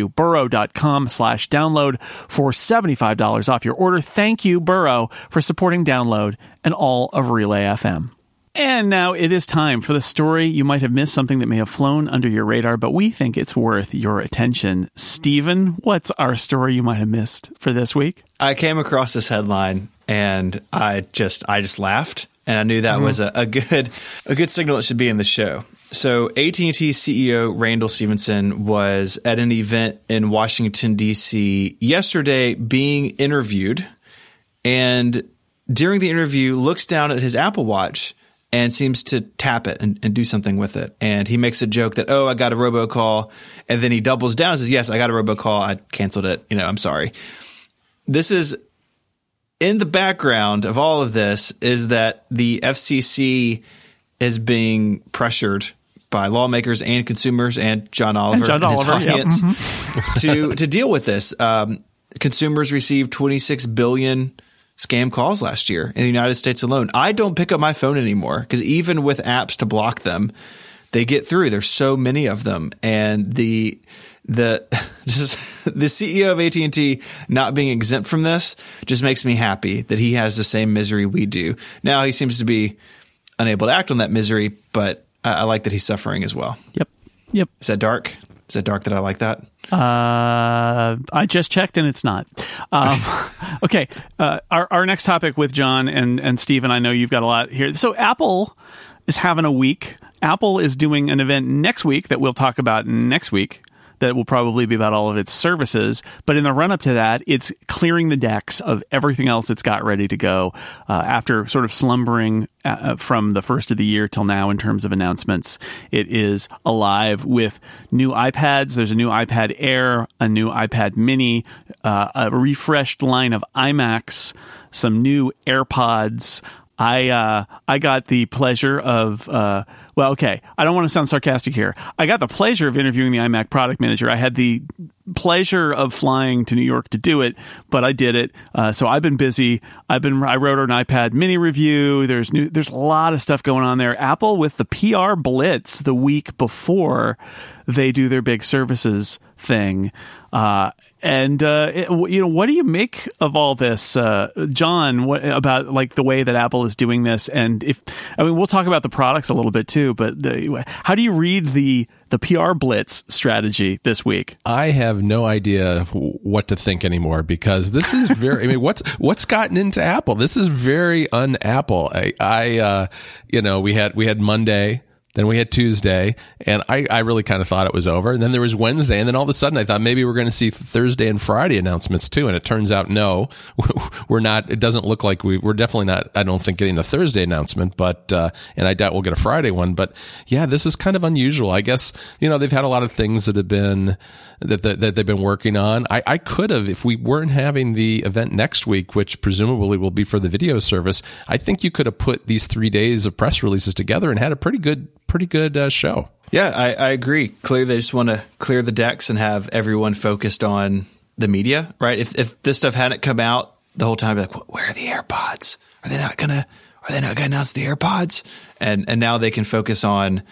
[0.10, 4.02] burrow.com slash download for $75 off your order.
[4.02, 8.12] Thank you, Burrow, for supporting Download and all of Relay FM.
[8.56, 10.46] And now it is time for the story.
[10.46, 13.36] You might have missed something that may have flown under your radar, but we think
[13.36, 14.90] it's worth your attention.
[14.96, 18.24] Stephen, what's our story you might have missed for this week?
[18.40, 22.96] I came across this headline and I just I just laughed and I knew that
[22.96, 23.04] mm-hmm.
[23.04, 23.90] was a, a good
[24.26, 25.64] a good signal it should be in the show.
[25.92, 31.78] So AT&T CEO Randall Stephenson was at an event in Washington D.C.
[31.80, 33.88] yesterday being interviewed
[34.66, 35.30] and
[35.72, 38.16] during the interview looks down at his Apple Watch
[38.52, 40.96] and seems to tap it and, and, do something with it.
[41.02, 43.32] And he makes a joke that, oh, I got a robocall.
[43.68, 45.60] And then he doubles down and says, yes, I got a robocall.
[45.62, 46.46] I canceled it.
[46.52, 47.14] You know, I'm sorry.
[48.08, 48.56] This is
[49.64, 53.64] in the background of all of this is that the FCC
[54.20, 55.66] is being pressured
[56.10, 59.50] by lawmakers and consumers and John Oliver and, John and Oliver, his audience yeah.
[59.50, 60.20] mm-hmm.
[60.20, 61.34] to to deal with this.
[61.40, 61.82] Um,
[62.20, 64.34] consumers received 26 billion
[64.78, 66.90] scam calls last year in the United States alone.
[66.94, 70.34] I don't pick up my phone anymore because even with apps to block them,
[70.92, 71.52] they get through.
[71.52, 73.80] There's so many of them, and the
[74.26, 74.66] the
[75.06, 78.56] just the CEO of AT and T not being exempt from this
[78.86, 81.56] just makes me happy that he has the same misery we do.
[81.84, 82.78] Now he seems to be
[83.40, 86.58] unable to act on that misery, but I, I like that he's suffering as well.
[86.74, 86.90] Yep.
[87.32, 87.50] Yep.
[87.62, 88.16] Is that dark?
[88.48, 89.40] Is that dark that I like that?
[89.72, 92.28] Uh, I just checked and it's not.
[92.72, 93.00] Um,
[93.64, 93.88] okay.
[94.20, 97.24] Uh, our, our next topic with John and, and Steve, and I know you've got
[97.24, 97.74] a lot here.
[97.74, 98.56] So Apple
[99.08, 99.96] is having a week.
[100.22, 103.64] Apple is doing an event next week that we'll talk about next week
[104.04, 106.04] that will probably be about all of its services.
[106.26, 109.64] But in the run up to that, it's clearing the decks of everything else it's
[109.64, 110.54] got ready to go
[110.90, 114.50] uh, after sort of slumbering uh, uh, from the first of the year till now
[114.50, 115.58] in terms of announcements.
[115.90, 118.76] It is alive with new iPads.
[118.76, 121.46] There's a new iPad Air, a new iPad Mini,
[121.84, 124.34] uh, a refreshed line of iMacs,
[124.72, 126.42] some new AirPods.
[126.78, 129.64] I uh, I got the pleasure of uh,
[129.96, 130.42] well, okay.
[130.58, 131.76] I don't want to sound sarcastic here.
[132.00, 134.10] I got the pleasure of interviewing the iMac product manager.
[134.10, 134.64] I had the
[135.16, 137.36] pleasure of flying to New York to do it,
[137.70, 138.32] but I did it.
[138.56, 139.62] Uh, so I've been busy.
[139.90, 140.24] I've been.
[140.24, 142.08] I wrote an iPad Mini review.
[142.08, 142.50] There's new.
[142.50, 144.00] There's a lot of stuff going on there.
[144.02, 147.18] Apple with the PR blitz the week before
[147.68, 149.92] they do their big services thing.
[150.32, 150.72] Uh,
[151.04, 155.06] and uh, it, you know, what do you make of all this, uh, John?
[155.06, 157.30] What, about like the way that Apple is doing this?
[157.30, 157.84] And if
[158.18, 159.94] I mean, we'll talk about the products a little bit too.
[159.94, 160.16] But
[160.66, 164.38] how do you read the the PR blitz strategy this week?
[164.46, 168.46] I have no idea what to think anymore because this is very.
[168.46, 170.16] I mean, what's what's gotten into Apple?
[170.16, 171.92] This is very un-Apple.
[171.94, 172.88] I, I uh,
[173.28, 174.82] you know, we had we had Monday
[175.16, 178.14] then we had Tuesday, and I, I really kind of thought it was over.
[178.14, 180.14] And then there was Wednesday, and then all of a sudden I thought maybe we're
[180.14, 182.28] going to see Thursday and Friday announcements too.
[182.28, 183.30] And it turns out no,
[184.08, 184.50] we're not.
[184.50, 186.10] It doesn't look like we we're definitely not.
[186.16, 189.22] I don't think getting a Thursday announcement, but uh, and I doubt we'll get a
[189.22, 189.76] Friday one.
[189.76, 189.94] But
[190.28, 191.52] yeah, this is kind of unusual.
[191.52, 193.98] I guess you know they've had a lot of things that have been
[194.50, 195.86] that that, that they've been working on.
[195.90, 199.92] I, I could have if we weren't having the event next week, which presumably will
[199.92, 201.02] be for the video service.
[201.28, 204.32] I think you could have put these three days of press releases together and had
[204.32, 206.10] a pretty good pretty good uh, show.
[206.32, 207.28] Yeah, I, I agree.
[207.28, 210.88] Clearly, they just want to clear the decks and have everyone focused on
[211.18, 212.00] the media, right?
[212.00, 214.88] If if this stuff hadn't come out the whole time, be like, where are the
[214.88, 215.58] AirPods?
[215.84, 216.48] Are they not gonna?
[216.82, 218.24] Are they not gonna announce the AirPods?
[218.60, 220.24] And and now they can focus on,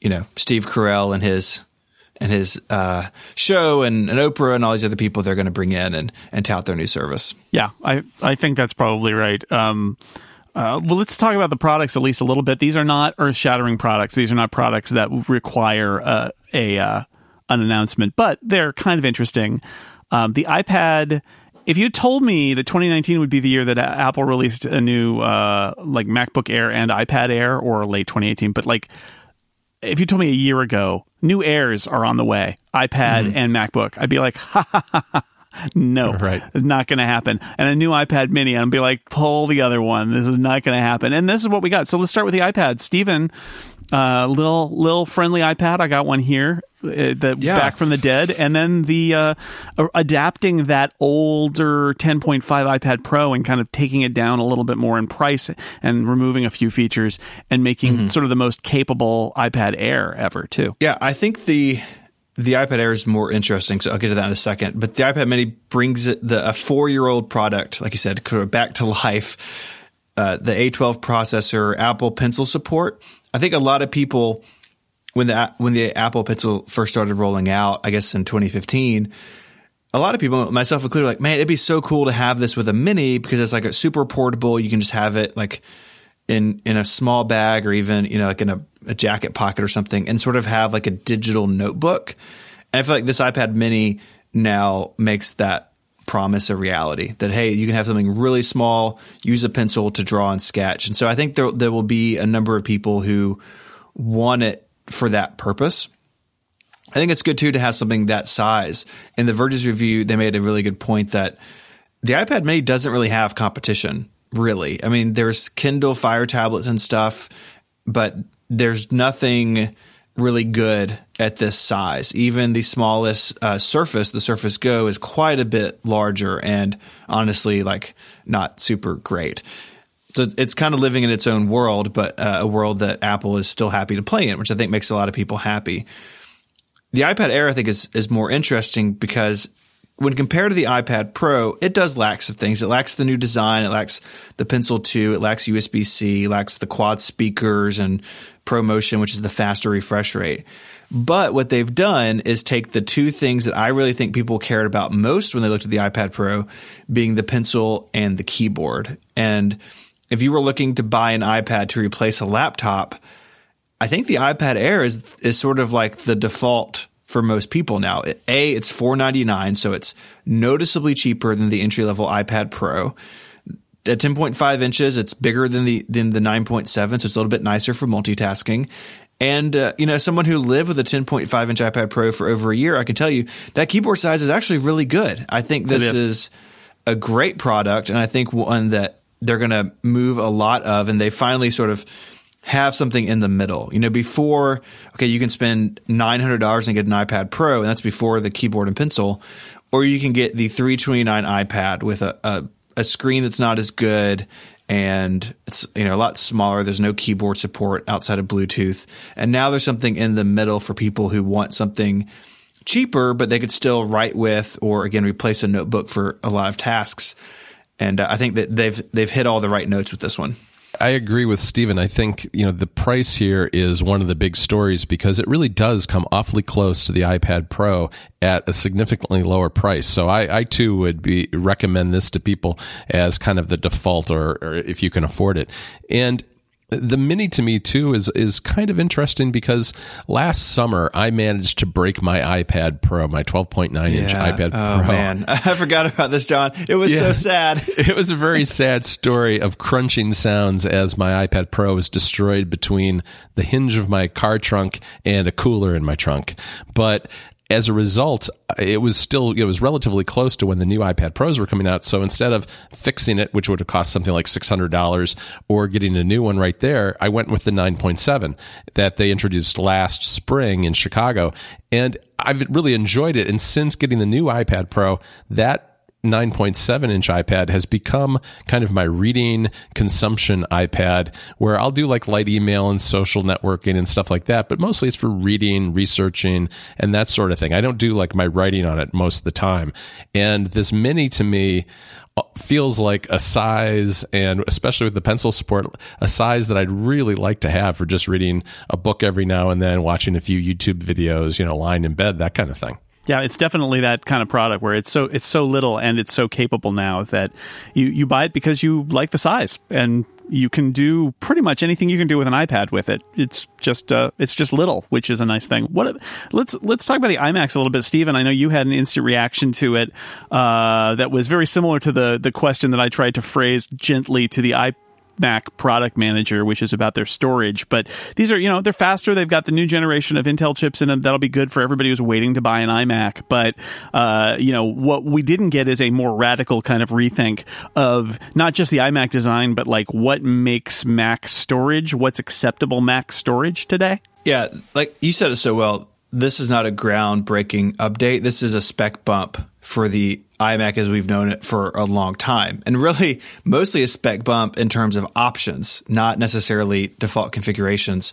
[0.00, 1.64] you know, Steve Carell and his
[2.20, 5.50] and his uh, show and, and Oprah and all these other people they're going to
[5.50, 7.34] bring in and and tout their new service.
[7.50, 9.42] Yeah, I I think that's probably right.
[9.50, 9.96] Um,
[10.54, 12.58] uh, well, let's talk about the products at least a little bit.
[12.58, 14.16] These are not earth-shattering products.
[14.16, 17.02] These are not products that require uh, a uh,
[17.48, 19.60] an announcement, but they're kind of interesting.
[20.10, 21.22] Um, the iPad
[21.66, 25.20] if you told me that 2019 would be the year that Apple released a new
[25.20, 28.88] uh, like MacBook Air and iPad Air, or late 2018, but like
[29.82, 33.36] if you told me a year ago, new Airs are on the way, iPad mm-hmm.
[33.36, 35.04] and MacBook, I'd be like, ha ha ha.
[35.12, 35.24] ha.
[35.74, 36.42] No, right.
[36.54, 37.40] not going to happen.
[37.58, 40.12] And a new iPad mini, I'd be like, pull the other one.
[40.12, 41.12] This is not going to happen.
[41.12, 41.88] And this is what we got.
[41.88, 42.80] So let's start with the iPad.
[42.80, 43.32] Stephen,
[43.92, 45.80] uh, little little friendly iPad.
[45.80, 46.62] I got one here.
[46.82, 47.58] Uh, the yeah.
[47.58, 49.34] back from the dead, and then the uh,
[49.94, 54.78] adapting that older 10.5 iPad Pro and kind of taking it down a little bit
[54.78, 55.50] more in price
[55.82, 57.18] and removing a few features
[57.50, 58.06] and making mm-hmm.
[58.06, 60.74] sort of the most capable iPad Air ever too.
[60.80, 61.80] Yeah, I think the
[62.36, 64.80] the iPad Air is more interesting, so I'll get to that in a second.
[64.80, 68.22] But the iPad Mini brings it, the a four year old product, like you said,
[68.50, 69.36] back to life.
[70.16, 73.02] Uh, the A12 processor, Apple Pencil support.
[73.32, 74.44] I think a lot of people
[75.14, 79.12] when the when the Apple Pencil first started rolling out, I guess in 2015,
[79.92, 82.56] a lot of people, myself included, like, man, it'd be so cool to have this
[82.56, 84.60] with a mini because it's like a super portable.
[84.60, 85.62] You can just have it like
[86.28, 89.64] in in a small bag or even you know like in a, a jacket pocket
[89.64, 92.14] or something, and sort of have like a digital notebook.
[92.72, 94.00] And I feel like this iPad Mini
[94.32, 95.69] now makes that
[96.10, 100.02] promise a reality that hey you can have something really small use a pencil to
[100.02, 103.00] draw and sketch and so i think there, there will be a number of people
[103.00, 103.38] who
[103.94, 105.88] want it for that purpose.
[106.90, 108.84] I think it's good too to have something that size.
[109.16, 111.38] In the Verge's review, they made a really good point that
[112.02, 114.82] the iPad Mini doesn't really have competition, really.
[114.82, 117.28] I mean, there's Kindle Fire tablets and stuff,
[117.86, 118.16] but
[118.48, 119.76] there's nothing
[120.20, 122.14] really good at this size.
[122.14, 127.62] Even the smallest uh, Surface, the Surface Go, is quite a bit larger and honestly,
[127.62, 127.94] like,
[128.24, 129.42] not super great.
[130.14, 133.36] So it's kind of living in its own world, but uh, a world that Apple
[133.36, 135.86] is still happy to play in, which I think makes a lot of people happy.
[136.92, 139.48] The iPad Air, I think, is is more interesting because
[140.00, 142.62] when compared to the iPad Pro, it does lack some things.
[142.62, 143.64] It lacks the new design.
[143.64, 144.00] It lacks
[144.38, 145.14] the Pencil 2.
[145.14, 146.26] It lacks USB C.
[146.26, 148.02] lacks the quad speakers and
[148.50, 150.44] ProMotion, which is the faster refresh rate.
[150.90, 154.66] But what they've done is take the two things that I really think people cared
[154.66, 156.46] about most when they looked at the iPad Pro,
[156.92, 158.98] being the pencil and the keyboard.
[159.16, 159.58] And
[160.10, 162.96] if you were looking to buy an iPad to replace a laptop,
[163.80, 167.78] I think the iPad Air is is sort of like the default for most people
[167.78, 168.02] now.
[168.26, 169.94] A, it's four ninety nine, so it's
[170.26, 172.96] noticeably cheaper than the entry level iPad Pro.
[173.86, 177.06] At ten point five inches, it's bigger than the than the nine point seven, so
[177.06, 178.68] it's a little bit nicer for multitasking.
[179.20, 182.52] And uh, you know, someone who lived with a 10.5 inch iPad Pro for over
[182.52, 185.26] a year, I can tell you that keyboard size is actually really good.
[185.28, 185.98] I think this is.
[185.98, 186.30] is
[186.86, 190.88] a great product, and I think one that they're going to move a lot of,
[190.88, 191.84] and they finally sort of
[192.44, 193.68] have something in the middle.
[193.72, 194.62] You know, before,
[194.94, 198.66] okay, you can spend $900 and get an iPad Pro, and that's before the keyboard
[198.68, 199.22] and pencil,
[199.72, 202.48] or you can get the 329 iPad with a, a,
[202.80, 204.26] a screen that's not as good
[204.68, 206.62] and it's you know a lot smaller.
[206.62, 210.74] There's no keyboard support outside of Bluetooth, and now there's something in the middle for
[210.74, 212.08] people who want something
[212.64, 216.48] cheaper, but they could still write with or again replace a notebook for a lot
[216.48, 217.16] of tasks
[217.80, 220.36] and uh, I think that they've they've hit all the right notes with this one.
[220.78, 221.78] I agree with Stephen.
[221.78, 225.26] I think you know the price here is one of the big stories because it
[225.26, 227.90] really does come awfully close to the iPad Pro
[228.22, 229.86] at a significantly lower price.
[229.86, 232.58] So I, I too would be recommend this to people
[232.88, 235.50] as kind of the default, or, or if you can afford it.
[235.88, 236.22] And
[236.70, 239.72] the mini to me too is is kind of interesting because
[240.08, 244.00] last summer I managed to break my iPad Pro, my 12.9 yeah.
[244.00, 244.94] inch iPad oh, Pro.
[244.94, 246.52] man, I forgot about this, John.
[246.68, 246.98] It was yeah.
[246.98, 247.58] so sad.
[247.78, 252.50] it was a very sad story of crunching sounds as my iPad Pro was destroyed
[252.50, 253.02] between
[253.34, 256.34] the hinge of my car trunk and a cooler in my trunk.
[256.74, 257.08] But
[257.50, 261.14] as a result, it was still it was relatively close to when the new iPad
[261.14, 261.84] Pros were coming out.
[261.84, 265.16] So instead of fixing it, which would have cost something like six hundred dollars,
[265.48, 268.36] or getting a new one right there, I went with the nine point seven
[268.74, 271.32] that they introduced last spring in Chicago,
[271.72, 273.28] and I've really enjoyed it.
[273.28, 275.69] And since getting the new iPad Pro, that
[276.02, 282.08] 9.7 inch iPad has become kind of my reading consumption iPad where I'll do like
[282.08, 286.48] light email and social networking and stuff like that, but mostly it's for reading, researching,
[286.78, 287.52] and that sort of thing.
[287.52, 289.72] I don't do like my writing on it most of the time.
[290.14, 291.66] And this mini to me
[292.16, 295.66] uh, feels like a size and especially with the pencil support
[296.00, 299.50] a size that I'd really like to have for just reading a book every now
[299.50, 302.58] and then watching a few YouTube videos you know lying in bed that kind of
[302.58, 302.78] thing
[303.10, 306.14] Yeah, it's definitely that kind of product where it's so it's so little and it's
[306.14, 307.32] so capable now that
[307.74, 311.64] you you buy it because you like the size and you can do pretty much
[311.64, 313.02] anything you can do with an iPad with it.
[313.16, 315.64] It's just uh, it's just little, which is a nice thing.
[315.64, 316.00] What
[316.30, 318.14] let's let's talk about the iMacs a little bit, Stephen.
[318.14, 319.92] I know you had an instant reaction to it
[320.30, 324.28] uh, that was very similar to the the question that I tried to phrase gently
[324.28, 324.76] to the iPad
[325.20, 327.68] Mac product manager, which is about their storage.
[327.68, 329.14] But these are, you know, they're faster.
[329.14, 331.02] They've got the new generation of Intel chips in them.
[331.02, 333.22] That'll be good for everybody who's waiting to buy an iMac.
[333.28, 333.54] But,
[333.94, 337.44] uh, you know, what we didn't get is a more radical kind of rethink
[337.76, 343.12] of not just the iMac design, but like what makes Mac storage, what's acceptable Mac
[343.12, 344.00] storage today.
[344.24, 345.88] Yeah, like you said it so well.
[346.12, 348.22] This is not a groundbreaking update.
[348.22, 352.14] This is a spec bump for the iMac as we've known it for a long
[352.14, 352.62] time.
[352.66, 358.12] And really, mostly a spec bump in terms of options, not necessarily default configurations.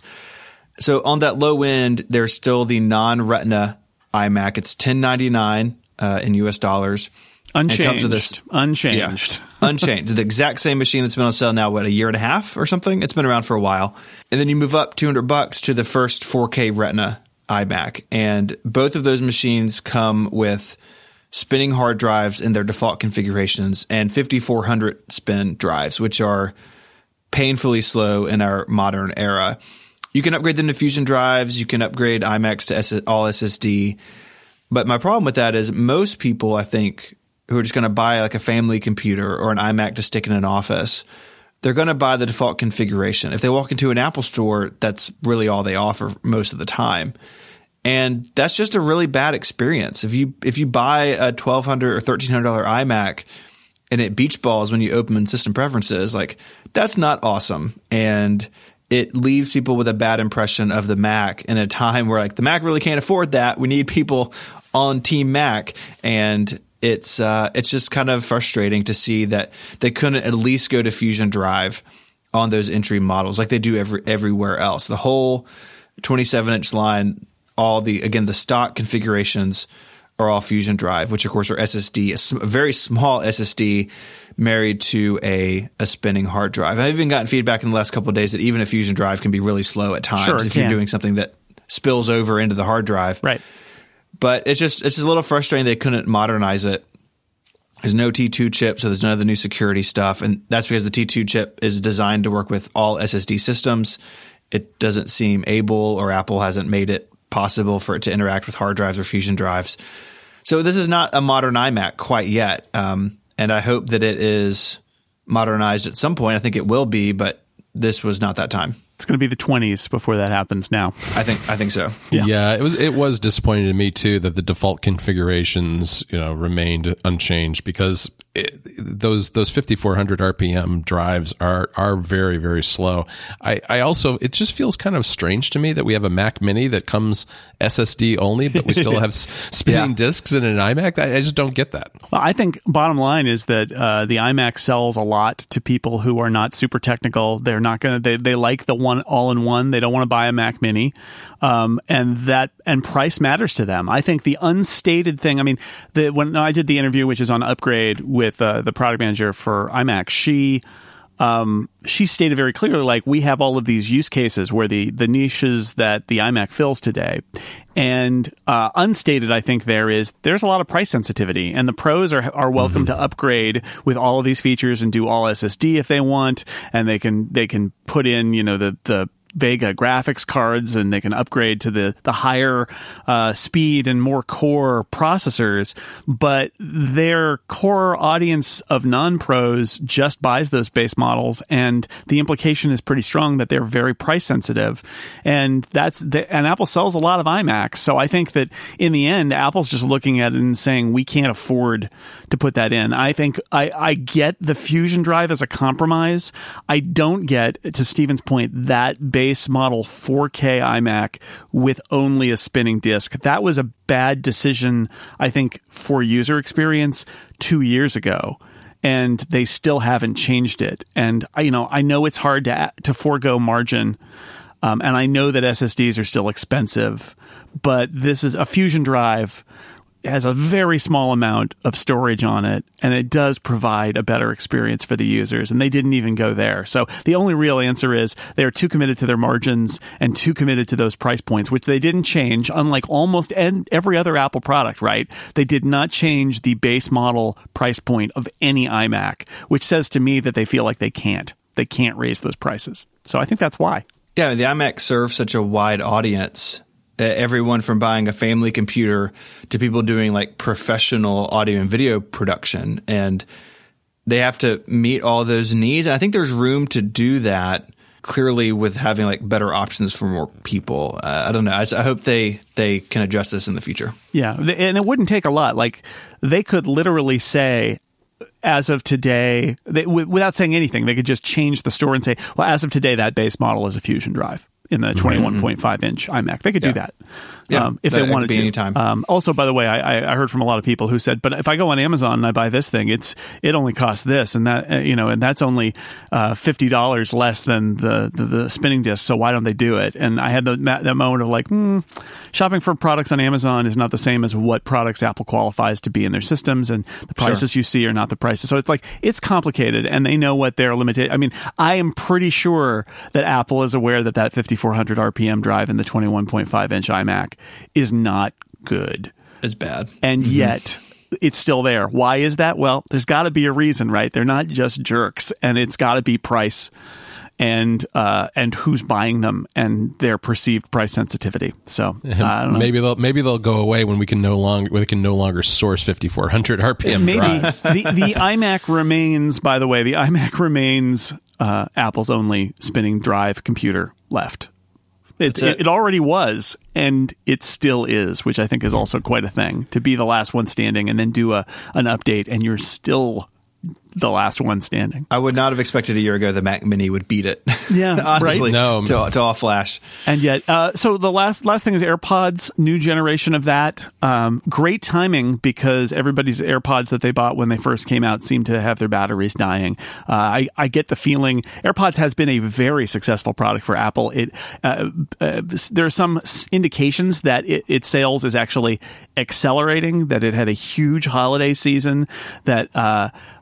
[0.78, 3.78] So on that low end, there's still the non Retina
[4.14, 4.58] iMac.
[4.58, 7.10] It's 1099 uh, in US dollars.
[7.54, 8.06] Unchanged.
[8.10, 8.98] This, unchanged.
[8.98, 10.14] Yeah, unchanged.
[10.14, 12.58] the exact same machine that's been on sale now, what, a year and a half
[12.58, 13.02] or something?
[13.02, 13.96] It's been around for a while.
[14.30, 18.04] And then you move up 200 bucks to the first 4K Retina iMac.
[18.12, 20.76] And both of those machines come with
[21.30, 26.54] spinning hard drives in their default configurations and 5400 spin drives, which are
[27.30, 29.58] painfully slow in our modern era.
[30.12, 31.58] You can upgrade them to Fusion drives.
[31.58, 33.98] You can upgrade iMacs to S- all SSD.
[34.70, 37.16] But my problem with that is most people, I think,
[37.48, 40.26] who are just going to buy like a family computer or an iMac to stick
[40.26, 41.04] in an office,
[41.60, 43.32] they're going to buy the default configuration.
[43.32, 46.66] If they walk into an Apple store, that's really all they offer most of the
[46.66, 47.14] time.
[47.88, 50.04] And that's just a really bad experience.
[50.04, 53.24] If you if you buy a twelve hundred or thirteen hundred dollar iMac
[53.90, 56.36] and it beach balls when you open in system preferences, like
[56.74, 57.80] that's not awesome.
[57.90, 58.46] And
[58.90, 62.34] it leaves people with a bad impression of the Mac in a time where like
[62.34, 63.58] the Mac really can't afford that.
[63.58, 64.34] We need people
[64.74, 65.72] on Team Mac,
[66.02, 70.68] and it's uh, it's just kind of frustrating to see that they couldn't at least
[70.68, 71.82] go to Fusion Drive
[72.34, 74.88] on those entry models like they do every everywhere else.
[74.88, 75.46] The whole
[76.02, 77.26] 27 inch line
[77.58, 79.66] all the again the stock configurations
[80.18, 83.90] are all Fusion Drive, which of course are SSD, a very small SSD
[84.36, 86.78] married to a, a spinning hard drive.
[86.78, 89.20] I've even gotten feedback in the last couple of days that even a Fusion Drive
[89.20, 90.62] can be really slow at times sure, if can.
[90.62, 91.34] you're doing something that
[91.68, 93.20] spills over into the hard drive.
[93.22, 93.40] Right.
[94.18, 96.84] But it's just it's a little frustrating they couldn't modernize it.
[97.82, 100.82] There's no T2 chip, so there's none of the new security stuff, and that's because
[100.82, 104.00] the T2 chip is designed to work with all SSD systems.
[104.50, 108.54] It doesn't seem able, or Apple hasn't made it possible for it to interact with
[108.54, 109.76] hard drives or fusion drives.
[110.44, 114.20] So this is not a modern iMac quite yet, um, and I hope that it
[114.20, 114.78] is
[115.26, 116.36] modernized at some point.
[116.36, 118.74] I think it will be, but this was not that time.
[118.98, 120.88] It's going to be the 20s before that happens now.
[121.14, 121.90] I think I think so.
[122.10, 122.24] Yeah.
[122.24, 126.32] yeah, it was it was disappointing to me too that the default configurations, you know,
[126.32, 133.06] remained unchanged because it, those those 5400 RPM drives are are very very slow.
[133.40, 136.10] I I also it just feels kind of strange to me that we have a
[136.10, 137.24] Mac Mini that comes
[137.60, 139.96] SSD only, but we still have spinning yeah.
[139.96, 140.98] disks in an iMac.
[140.98, 141.92] I, I, just don't get that.
[142.10, 145.98] Well, I think bottom line is that uh, the iMac sells a lot to people
[145.98, 147.38] who are not super technical.
[147.38, 149.70] They're not going to they they like the one all in one.
[149.70, 150.92] They don't want to buy a Mac Mini,
[151.40, 153.88] um, and that and price matters to them.
[153.88, 155.40] I think the unstated thing.
[155.40, 155.58] I mean,
[155.94, 159.32] the, when I did the interview, which is on Upgrade with uh, the product manager
[159.32, 160.62] for iMac, she.
[161.18, 164.90] Um, she stated very clearly, like we have all of these use cases where the
[164.90, 167.20] the niches that the iMac fills today,
[167.74, 171.72] and uh, unstated, I think there is there's a lot of price sensitivity, and the
[171.72, 172.96] pros are are welcome mm-hmm.
[172.96, 176.88] to upgrade with all of these features and do all SSD if they want, and
[176.88, 181.00] they can they can put in you know the the Vega graphics cards and they
[181.00, 182.68] can upgrade to the, the higher
[183.06, 185.74] uh, speed and more core processors.
[186.06, 191.42] But their core audience of non pros just buys those base models.
[191.48, 194.82] And the implication is pretty strong that they're very price sensitive.
[195.24, 197.78] And that's the, and Apple sells a lot of iMacs.
[197.78, 198.48] So I think that
[198.78, 201.90] in the end, Apple's just looking at it and saying, we can't afford
[202.30, 202.92] to put that in.
[202.92, 206.32] I think I, I get the Fusion drive as a compromise.
[206.68, 211.20] I don't get, to Stephen's point, that base model 4K iMac
[211.52, 213.18] with only a spinning disk.
[213.20, 217.04] That was a bad decision, I think, for user experience
[217.38, 218.38] two years ago.
[218.82, 220.84] And they still haven't changed it.
[220.94, 223.98] And you know, I know it's hard to to forego margin,
[224.62, 227.16] um, and I know that SSDs are still expensive.
[227.60, 229.44] But this is a Fusion drive
[230.04, 234.32] has a very small amount of storage on it, and it does provide a better
[234.32, 235.50] experience for the users.
[235.50, 236.64] And they didn't even go there.
[236.66, 240.34] So the only real answer is they are too committed to their margins and too
[240.34, 244.80] committed to those price points, which they didn't change, unlike almost every other Apple product,
[244.80, 245.08] right?
[245.34, 250.00] They did not change the base model price point of any iMac, which says to
[250.00, 251.34] me that they feel like they can't.
[251.54, 252.86] They can't raise those prices.
[253.04, 253.84] So I think that's why.
[254.16, 256.62] Yeah, the iMac serves such a wide audience
[257.04, 259.12] everyone from buying a family computer
[259.50, 262.80] to people doing like professional audio and video production.
[262.86, 263.24] And
[264.06, 265.86] they have to meet all those needs.
[265.86, 267.70] And i think there's room to do that
[268.02, 270.98] clearly with having like better options for more people.
[271.02, 271.52] Uh, i don't know.
[271.52, 273.92] I, I, hope they they can address this in the future.
[274.12, 274.34] Yeah.
[274.34, 275.56] And it wouldn't take a lot.
[275.56, 275.82] Like
[276.20, 277.78] they could literally say
[278.42, 282.16] as of today, they, without saying anything, they could just change the store and say,
[282.36, 285.36] well, as of today, that base model is a Fusion drive in the mm-hmm.
[285.36, 286.42] 21.5 inch iMac.
[286.42, 286.68] They could yeah.
[286.68, 286.94] do that
[287.48, 288.38] yeah, um, if they wanted to.
[288.38, 288.76] Anytime.
[288.76, 291.22] Um, also, by the way, I, I, heard from a lot of people who said,
[291.22, 294.04] "But if I go on Amazon and I buy this thing, it's it only costs
[294.04, 295.74] this, and that uh, you know, and that's only
[296.12, 299.04] uh, fifty dollars less than the, the, the spinning disc.
[299.04, 301.80] So why don't they do it?" And I had the, that moment of like, hmm,
[302.32, 305.90] shopping for products on Amazon is not the same as what products Apple qualifies to
[305.90, 307.60] be in their systems, and the prices sure.
[307.60, 308.50] you see are not the prices.
[308.50, 311.10] So it's like it's complicated, and they know what their limited.
[311.10, 315.70] I mean, I am pretty sure that Apple is aware that that 5400 RPM drive
[315.70, 317.37] in the 21.5 inch iMac
[317.74, 318.34] is not
[318.64, 319.12] good.
[319.42, 319.88] It's bad.
[320.02, 320.32] And mm-hmm.
[320.32, 320.78] yet
[321.20, 321.88] it's still there.
[321.88, 322.58] Why is that?
[322.58, 324.12] Well, there's got to be a reason, right?
[324.12, 326.70] They're not just jerks, and it's got to be price
[327.38, 331.54] and uh, and who's buying them and their perceived price sensitivity.
[331.66, 335.14] So maybe they'll maybe they'll go away when we can no longer we can no
[335.14, 337.62] longer source 5400 RPM maybe drives.
[337.62, 339.40] the the iMac remains.
[339.40, 344.48] By the way, the iMac remains uh, Apple's only spinning drive computer left.
[345.18, 349.24] It, it, it already was, and it still is, which I think is also quite
[349.24, 351.44] a thing to be the last one standing and then do a
[351.74, 353.28] an update, and you're still
[353.98, 355.06] the last one standing.
[355.10, 357.42] I would not have expected a year ago the Mac Mini would beat it.
[357.72, 358.52] Yeah, honestly, right?
[358.52, 359.80] no, to, to all flash.
[360.06, 363.86] And yet, uh, so the last last thing is AirPods, new generation of that.
[364.02, 368.44] Um, great timing because everybody's AirPods that they bought when they first came out seem
[368.44, 369.76] to have their batteries dying.
[370.08, 374.10] Uh, I I get the feeling AirPods has been a very successful product for Apple.
[374.10, 374.30] It
[374.62, 374.90] uh,
[375.20, 376.20] uh there are some
[376.52, 378.80] indications that it, its sales is actually
[379.16, 380.08] accelerating.
[380.08, 382.06] That it had a huge holiday season.
[382.44, 382.74] That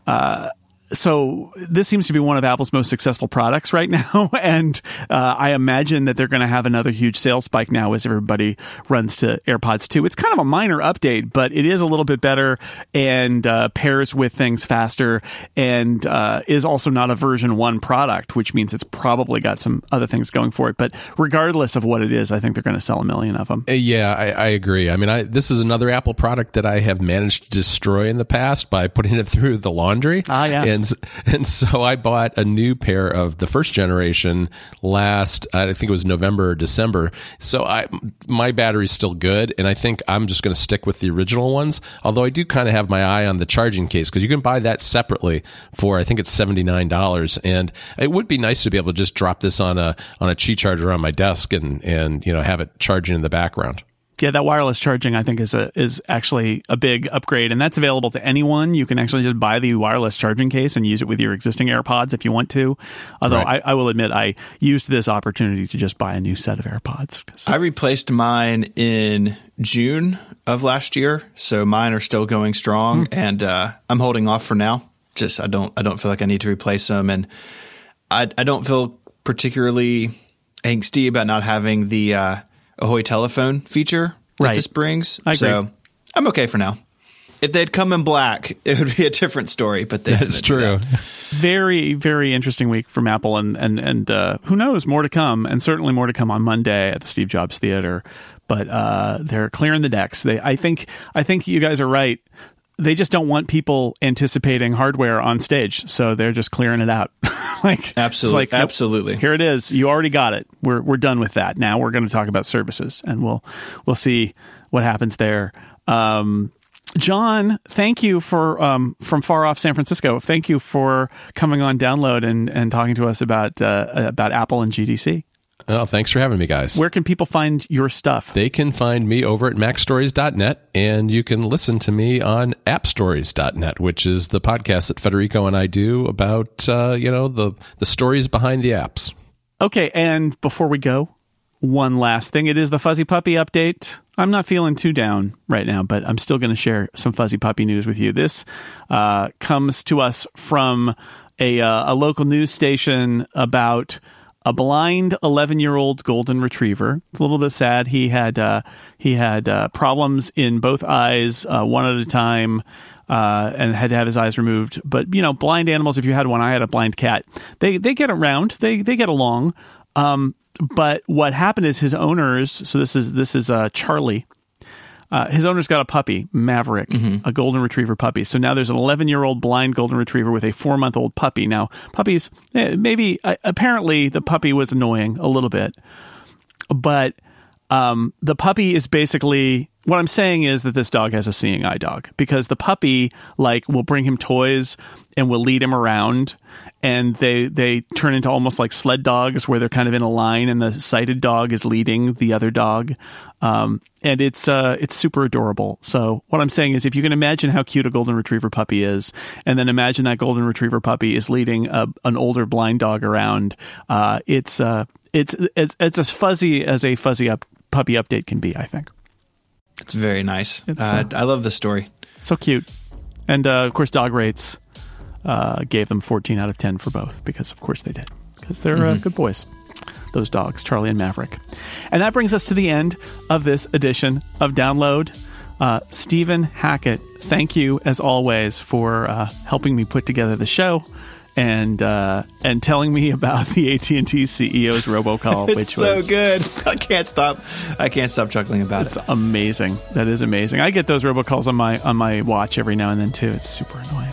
[0.07, 0.51] uh,
[0.93, 4.81] so this seems to be one of Apple's most successful products right now, and
[5.11, 8.57] uh, I imagine that they're going to have another huge sales spike now as everybody
[8.89, 10.07] runs to AirPods 2.
[10.07, 12.59] It's kind of a minor update, but it is a little bit better
[12.95, 15.23] and uh, pairs with things faster,
[15.57, 19.83] and uh, is also not a version one product, which means it's probably got some
[19.91, 20.77] other things going for it.
[20.77, 23.49] But regardless of what it is, I think they're going to sell a million of
[23.49, 23.65] them.
[23.69, 24.89] Uh, yeah, I, I agree.
[24.91, 28.19] I mean, I, this is another Apple product that I have managed to destroy in
[28.19, 30.23] the past by putting it through the laundry.
[30.29, 30.76] Ah, yes and
[31.27, 34.49] and so I bought a new pair of the first generation
[34.83, 37.11] last I think it was November or December.
[37.39, 37.87] So I
[38.29, 41.53] my battery's still good, and I think I'm just going to stick with the original
[41.53, 41.81] ones.
[42.05, 44.41] Although I do kind of have my eye on the charging case because you can
[44.41, 45.43] buy that separately
[45.75, 48.93] for I think it's seventy nine dollars, and it would be nice to be able
[48.93, 52.25] to just drop this on a on a Qi charger on my desk and and
[52.27, 53.83] you know have it charging in the background
[54.21, 57.77] yeah, that wireless charging I think is a is actually a big upgrade, and that's
[57.77, 58.73] available to anyone.
[58.73, 61.69] You can actually just buy the wireless charging case and use it with your existing
[61.69, 62.79] AirPods if you want to.
[63.21, 63.63] Although right.
[63.65, 66.65] I, I, will admit I used this opportunity to just buy a new set of
[66.65, 67.25] AirPods.
[67.47, 73.17] I replaced mine in June of last year, so mine are still going strong, mm.
[73.17, 74.89] and uh, I'm holding off for now.
[75.15, 77.27] Just I don't I don't feel like I need to replace them, and
[78.11, 80.11] I I don't feel particularly
[80.65, 82.15] angsty about not having the.
[82.15, 82.37] Uh,
[82.79, 84.55] Ahoy telephone feature that right.
[84.55, 85.21] this brings.
[85.25, 85.71] I so
[86.15, 86.79] I'm okay for now.
[87.43, 89.85] If they'd come in black, it would be a different story.
[89.85, 90.79] But that's true.
[90.79, 91.01] That.
[91.31, 95.47] Very, very interesting week from Apple, and and and uh, who knows more to come,
[95.47, 98.03] and certainly more to come on Monday at the Steve Jobs Theater.
[98.49, 100.23] But uh, they're clearing the decks.
[100.23, 102.21] They, I think, I think you guys are right
[102.79, 107.11] they just don't want people anticipating hardware on stage, so they're just clearing it out.
[107.65, 109.17] like absolutely, like, absolutely.
[109.17, 109.73] Here it is.
[109.73, 110.47] You already got it.
[110.63, 111.57] We're we're done with that.
[111.57, 113.43] Now we're going to talk about services, and we'll
[113.87, 114.35] we'll see
[114.71, 115.53] what happens there.
[115.87, 116.53] Um,
[116.99, 120.21] John, thank you for um, from far off San Francisco.
[120.21, 124.63] Thank you for coming on Download and, and talking to us about uh, about Apple
[124.63, 125.25] and GDC.
[125.69, 126.79] Oh, thanks for having me, guys.
[126.79, 128.33] Where can people find your stuff?
[128.35, 133.81] They can find me over at macstories.net, and you can listen to me on appstories.net,
[133.81, 137.87] which is the podcast that Federico and I do about, uh, you know, the, the
[137.87, 139.13] stories behind the apps.
[139.61, 141.09] Okay, and before we go,
[141.61, 142.47] one last thing.
[142.47, 143.99] It is the Fuzzy Puppy update.
[144.19, 147.39] I'm not feeling too down right now, but I'm still going to share some fuzzy
[147.39, 148.13] puppy news with you.
[148.13, 148.45] This
[148.89, 150.95] uh, comes to us from
[151.39, 154.01] a, uh, a local news station about
[154.47, 157.03] a blind 11 year old golden retriever.
[157.11, 157.89] It's a little bit sad.
[157.89, 158.63] He had uh,
[158.97, 162.63] he had uh, problems in both eyes, uh, one at a time.
[163.09, 164.81] Uh, and had to have his eyes removed.
[164.85, 165.97] But you know, blind animals.
[165.97, 167.25] If you had one, I had a blind cat.
[167.61, 168.57] They they get around.
[168.59, 169.55] They they get along.
[169.95, 172.51] Um, but what happened is his owners.
[172.69, 174.27] So this is this is uh, Charlie.
[175.17, 176.91] Uh, his owner's got a puppy, Maverick,
[177.25, 178.23] a golden retriever puppy.
[178.23, 181.15] So now there's an 11 year old blind golden retriever with a four month old
[181.15, 181.47] puppy.
[181.47, 185.75] Now, puppies, eh, maybe, uh, apparently, the puppy was annoying a little bit,
[186.69, 187.15] but
[187.71, 191.65] um, the puppy is basically what I'm saying is that this dog has a seeing
[191.65, 194.77] eye dog because the puppy like will bring him toys
[195.17, 196.35] and will lead him around
[196.83, 200.11] and they they turn into almost like sled dogs where they're kind of in a
[200.11, 202.93] line and the sighted dog is leading the other dog.
[203.41, 205.79] Um, and it's uh, it's super adorable.
[205.83, 208.83] So what I'm saying is if you can imagine how cute a golden retriever puppy
[208.83, 209.13] is
[209.45, 213.55] and then imagine that golden retriever puppy is leading a, an older blind dog around
[213.89, 218.39] uh, it's uh, it's it's it's as fuzzy as a fuzzy up puppy update can
[218.41, 218.91] be I think
[219.81, 220.63] It's very nice.
[220.67, 221.89] It's, uh, uh, I love the story.
[222.21, 222.69] so cute.
[223.29, 224.57] And uh, of course, dog rates
[225.25, 228.09] uh, gave them 14 out of 10 for both because, of course, they did
[228.41, 229.45] because they're uh, good boys.
[230.15, 231.37] Those dogs, Charlie and Maverick.
[231.91, 232.97] And that brings us to the end
[233.29, 235.11] of this edition of Download.
[235.61, 240.85] Uh, Stephen Hackett, thank you as always for uh, helping me put together the show
[241.37, 245.95] and uh, and telling me about the AT and T CEO's robocall, It's which so
[245.95, 246.43] was good.
[246.67, 247.39] I can't stop.
[247.79, 249.01] I can't stop chuckling about it's it.
[249.01, 249.79] It's amazing.
[249.93, 250.61] That is amazing.
[250.61, 253.29] I get those robocalls on my on my watch every now and then too.
[253.29, 254.13] It's super annoying.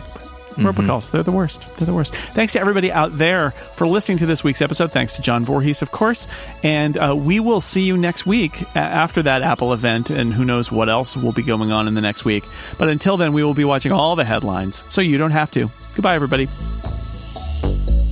[0.56, 1.62] But robocalls, they're the worst.
[1.78, 2.14] They're the worst.
[2.14, 4.92] Thanks to everybody out there for listening to this week's episode.
[4.92, 6.28] Thanks to John Voorhees, of course.
[6.62, 10.70] And uh, we will see you next week after that Apple event, and who knows
[10.70, 12.44] what else will be going on in the next week.
[12.78, 15.70] But until then, we will be watching all the headlines, so you don't have to.
[15.94, 16.46] Goodbye, everybody
[17.64, 18.03] thank you